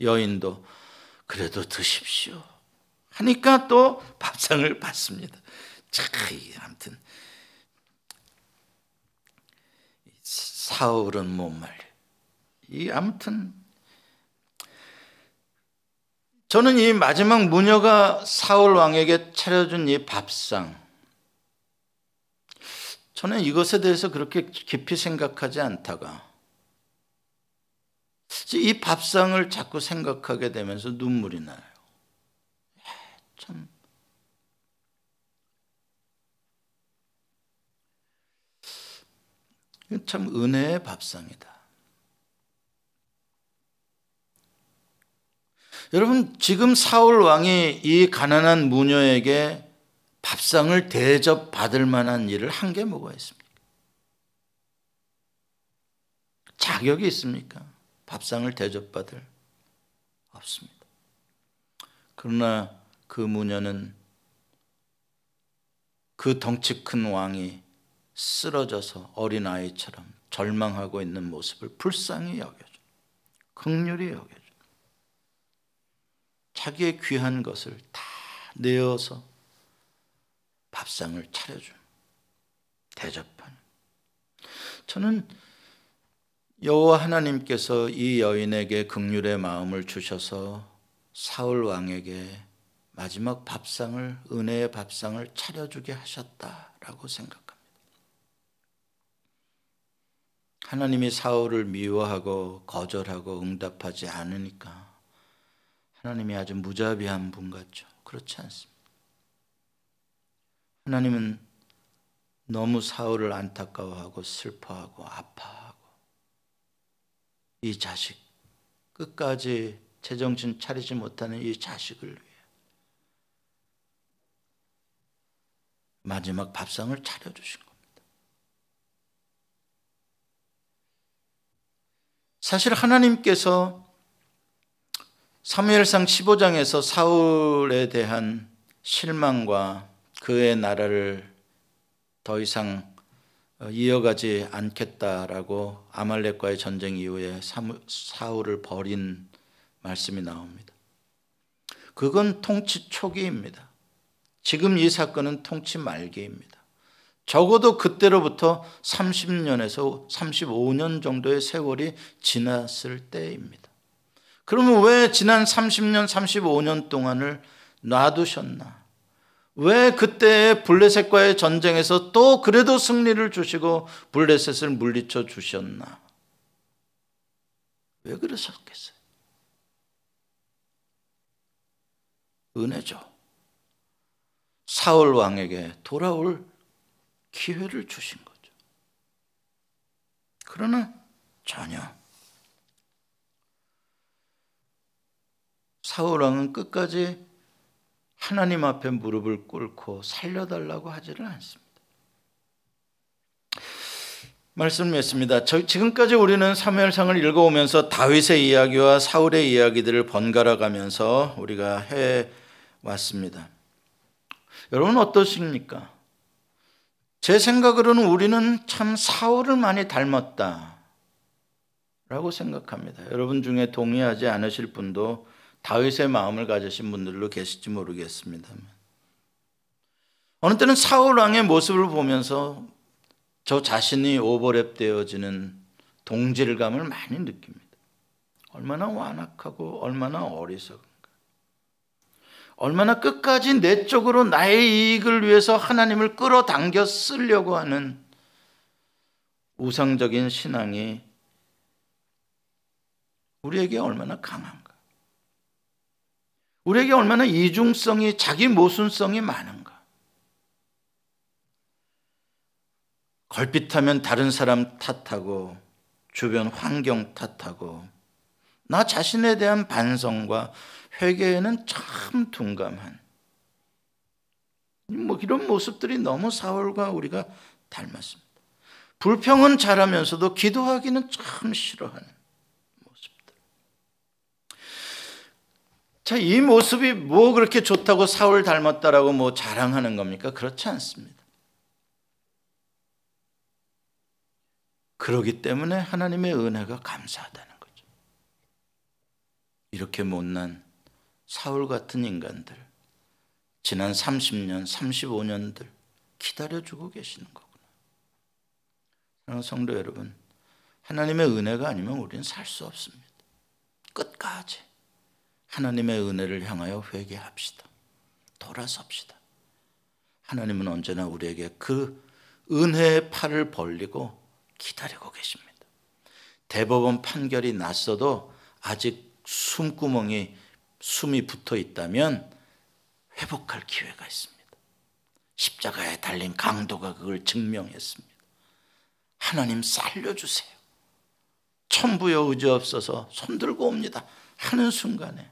[0.00, 0.66] 여인도
[1.26, 2.42] 그래도 드십시오.
[3.16, 5.38] 하니까 또 밥상을 받습니다.
[5.90, 6.02] 자,
[6.60, 6.98] 아무튼
[10.22, 11.74] 사울은 못 말려.
[12.68, 13.54] 이 아무튼
[16.48, 20.78] 저는 이 마지막 무녀가 사울 왕에게 차려준 이 밥상
[23.14, 26.28] 저는 이것에 대해서 그렇게 깊이 생각하지 않다가
[28.54, 31.75] 이 밥상을 자꾸 생각하게 되면서 눈물이 나요.
[33.36, 33.76] 참
[40.06, 41.54] 참 은혜의 밥상이다.
[45.92, 49.62] 여러분 지금 사울 왕이 이 가난한 무녀에게
[50.22, 53.46] 밥상을 대접받을 만한 일을 한 게 뭐가 있습니까?
[56.58, 57.64] 자격이 있습니까?
[58.06, 59.24] 밥상을 대접받을
[60.30, 60.74] 없습니다.
[62.16, 63.94] 그러나 그 무녀는
[66.16, 67.62] 그 덩치 큰 왕이
[68.14, 72.66] 쓰러져서 어린아이처럼 절망하고 있는 모습을 불쌍히 여겨줘.
[73.54, 74.40] 극률이 여겨줘.
[76.54, 78.02] 자기의 귀한 것을 다
[78.54, 79.22] 내어서
[80.70, 81.74] 밥상을 차려준
[82.94, 83.56] 대접한.
[84.86, 85.28] 저는
[86.62, 90.66] 여호와 하나님께서 이 여인에게 극률의 마음을 주셔서
[91.12, 92.45] 사울 왕에게
[92.96, 97.54] 마지막 밥상을 은혜의 밥상을 차려주게 하셨다라고 생각합니다.
[100.64, 104.98] 하나님이 사울을 미워하고 거절하고 응답하지 않으니까
[105.92, 107.86] 하나님이 아주 무자비한 분 같죠.
[108.02, 108.74] 그렇지 않습니다.
[110.86, 111.38] 하나님은
[112.46, 115.78] 너무 사울을 안타까워하고 슬퍼하고 아파하고
[117.60, 118.16] 이 자식
[118.94, 122.26] 끝까지 제정신 차리지 못하는 이 자식을 위해
[126.06, 128.02] 마지막 밥상을 차려주신 겁니다.
[132.40, 133.84] 사실 하나님께서
[135.42, 138.48] 사무엘상 15장에서 사울에 대한
[138.82, 139.88] 실망과
[140.22, 141.28] 그의 나라를
[142.22, 142.94] 더 이상
[143.68, 147.40] 이어가지 않겠다라고 아말렉과의 전쟁 이후에
[147.88, 149.28] 사울을 버린
[149.82, 150.72] 말씀이 나옵니다.
[151.94, 153.65] 그건 통치 초기입니다.
[154.46, 156.62] 지금 이 사건은 통치 말기입니다.
[157.26, 163.68] 적어도 그때로부터 30년에서 35년 정도의 세월이 지났을 때입니다.
[164.44, 167.42] 그러면 왜 지난 30년, 35년 동안을
[167.80, 168.84] 놔두셨나?
[169.56, 176.00] 왜 그때 블레셋과의 전쟁에서 또 그래도 승리를 주시고 블레셋을 물리쳐 주셨나?
[178.04, 178.94] 왜 그러셨겠어요?
[182.56, 183.15] 은혜죠.
[184.66, 186.44] 사울 왕에게 돌아올
[187.30, 188.52] 기회를 주신 거죠.
[190.44, 190.92] 그러나
[191.44, 191.80] 전혀
[195.82, 197.24] 사울 왕은 끝까지
[198.16, 201.66] 하나님 앞에 무릎을 꿇고 살려달라고 하지를 않습니다.
[204.54, 205.44] 말씀했습니다.
[205.44, 212.30] 지금까지 우리는 사무엘상을 읽어오면서 다윗의 이야기와 사울의 이야기들을 번갈아 가면서 우리가 해
[212.82, 213.55] 왔습니다.
[214.72, 215.92] 여러분 어떠십니까?
[217.20, 220.76] 제 생각으로는 우리는 참 사울을 많이 닮았다.
[222.08, 223.10] 라고 생각합니다.
[223.10, 225.26] 여러분 중에 동의하지 않으실 분도
[225.62, 228.60] 다윗의 마음을 가지신 분들도 계실지 모르겠습니다만.
[230.40, 232.64] 어느 때는 사울 왕의 모습을 보면서
[233.44, 235.60] 저 자신이 오버랩 되어지는
[236.04, 237.64] 동질감을 많이 느낍니다.
[238.52, 240.85] 얼마나 완악하고 얼마나 어리석은
[242.56, 248.02] 얼마나 끝까지 내 쪽으로 나의 이익을 위해서 하나님을 끌어당겨 쓰려고 하는
[249.58, 251.02] 우상적인 신앙이
[253.42, 254.74] 우리에게 얼마나 강한가.
[256.64, 259.80] 우리에게 얼마나 이중성이, 자기 모순성이 많은가.
[263.28, 265.56] 걸핏하면 다른 사람 탓하고,
[266.12, 267.86] 주변 환경 탓하고,
[268.64, 270.52] 나 자신에 대한 반성과
[271.00, 272.98] 회개에는 참 둔감한
[274.88, 277.24] 뭐 이런 모습들이 너무 사울과 우리가
[277.68, 278.26] 닮았습니다.
[278.98, 282.06] 불평은 잘하면서도 기도하기는 참 싫어하는
[282.84, 283.34] 모습들.
[286.04, 290.30] 자, 이 모습이 뭐 그렇게 좋다고 사울 닮았다라고 뭐 자랑하는 겁니까?
[290.32, 291.16] 그렇지 않습니다.
[294.98, 297.84] 그러기 때문에 하나님의 은혜가 감사하다는 거죠.
[299.72, 300.65] 이렇게 못난
[301.26, 302.56] 사울 같은 인간들,
[303.62, 305.68] 지난 30년, 35년들
[306.18, 307.64] 기다려주고 계시는 거구나.
[309.26, 310.14] 사랑하는 성도 여러분,
[310.82, 313.04] 하나님의 은혜가 아니면 우리는 살 수 없습니다.
[313.92, 314.60] 끝까지
[315.48, 317.64] 하나님의 은혜를 향하여 회개합시다.
[318.38, 319.18] 돌아섭시다.
[320.22, 322.04] 하나님은 언제나 우리에게 그
[322.50, 324.22] 은혜의 팔을 벌리고
[324.58, 325.52] 기다리고 계십니다.
[326.48, 330.36] 대법원 판결이 났어도 아직 숨구멍이
[330.86, 332.32] 숨이 붙어 있다면
[333.18, 334.44] 회복할 기회가 있습니다.
[335.34, 338.14] 십자가에 달린 강도가 그걸 증명했습니다.
[339.18, 340.48] 하나님 살려주세요.
[341.68, 344.06] 천부의 의지 없어서 손들고 옵니다.
[344.36, 345.28] 하는 순간에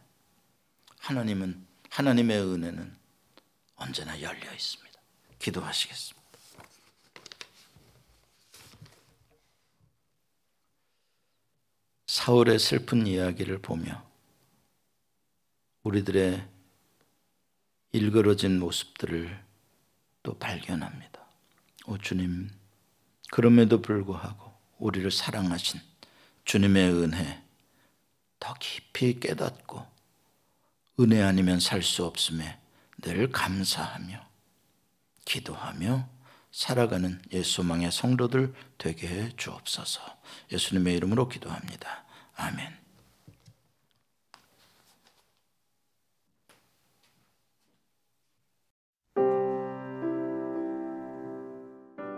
[0.98, 2.96] 하나님은 하나님의 은혜는
[3.76, 5.00] 언제나 열려 있습니다.
[5.38, 6.20] 기도하시겠습니다.
[12.08, 14.13] 사울의 슬픈 이야기를 보며
[15.84, 16.46] 우리들의
[17.92, 19.44] 일그러진 모습들을
[20.22, 21.20] 또 발견합니다.
[21.86, 22.50] 오 주님,
[23.30, 25.80] 그럼에도 불구하고 우리를 사랑하신
[26.44, 27.42] 주님의 은혜
[28.40, 29.86] 더 깊이 깨닫고
[31.00, 32.58] 은혜 아니면 살 수 없음에
[33.02, 34.26] 늘 감사하며
[35.24, 36.08] 기도하며
[36.50, 40.00] 살아가는 예수망의 성도들 되게 해 주옵소서.
[40.52, 42.04] 예수님의 이름으로 기도합니다.
[42.36, 42.83] 아멘.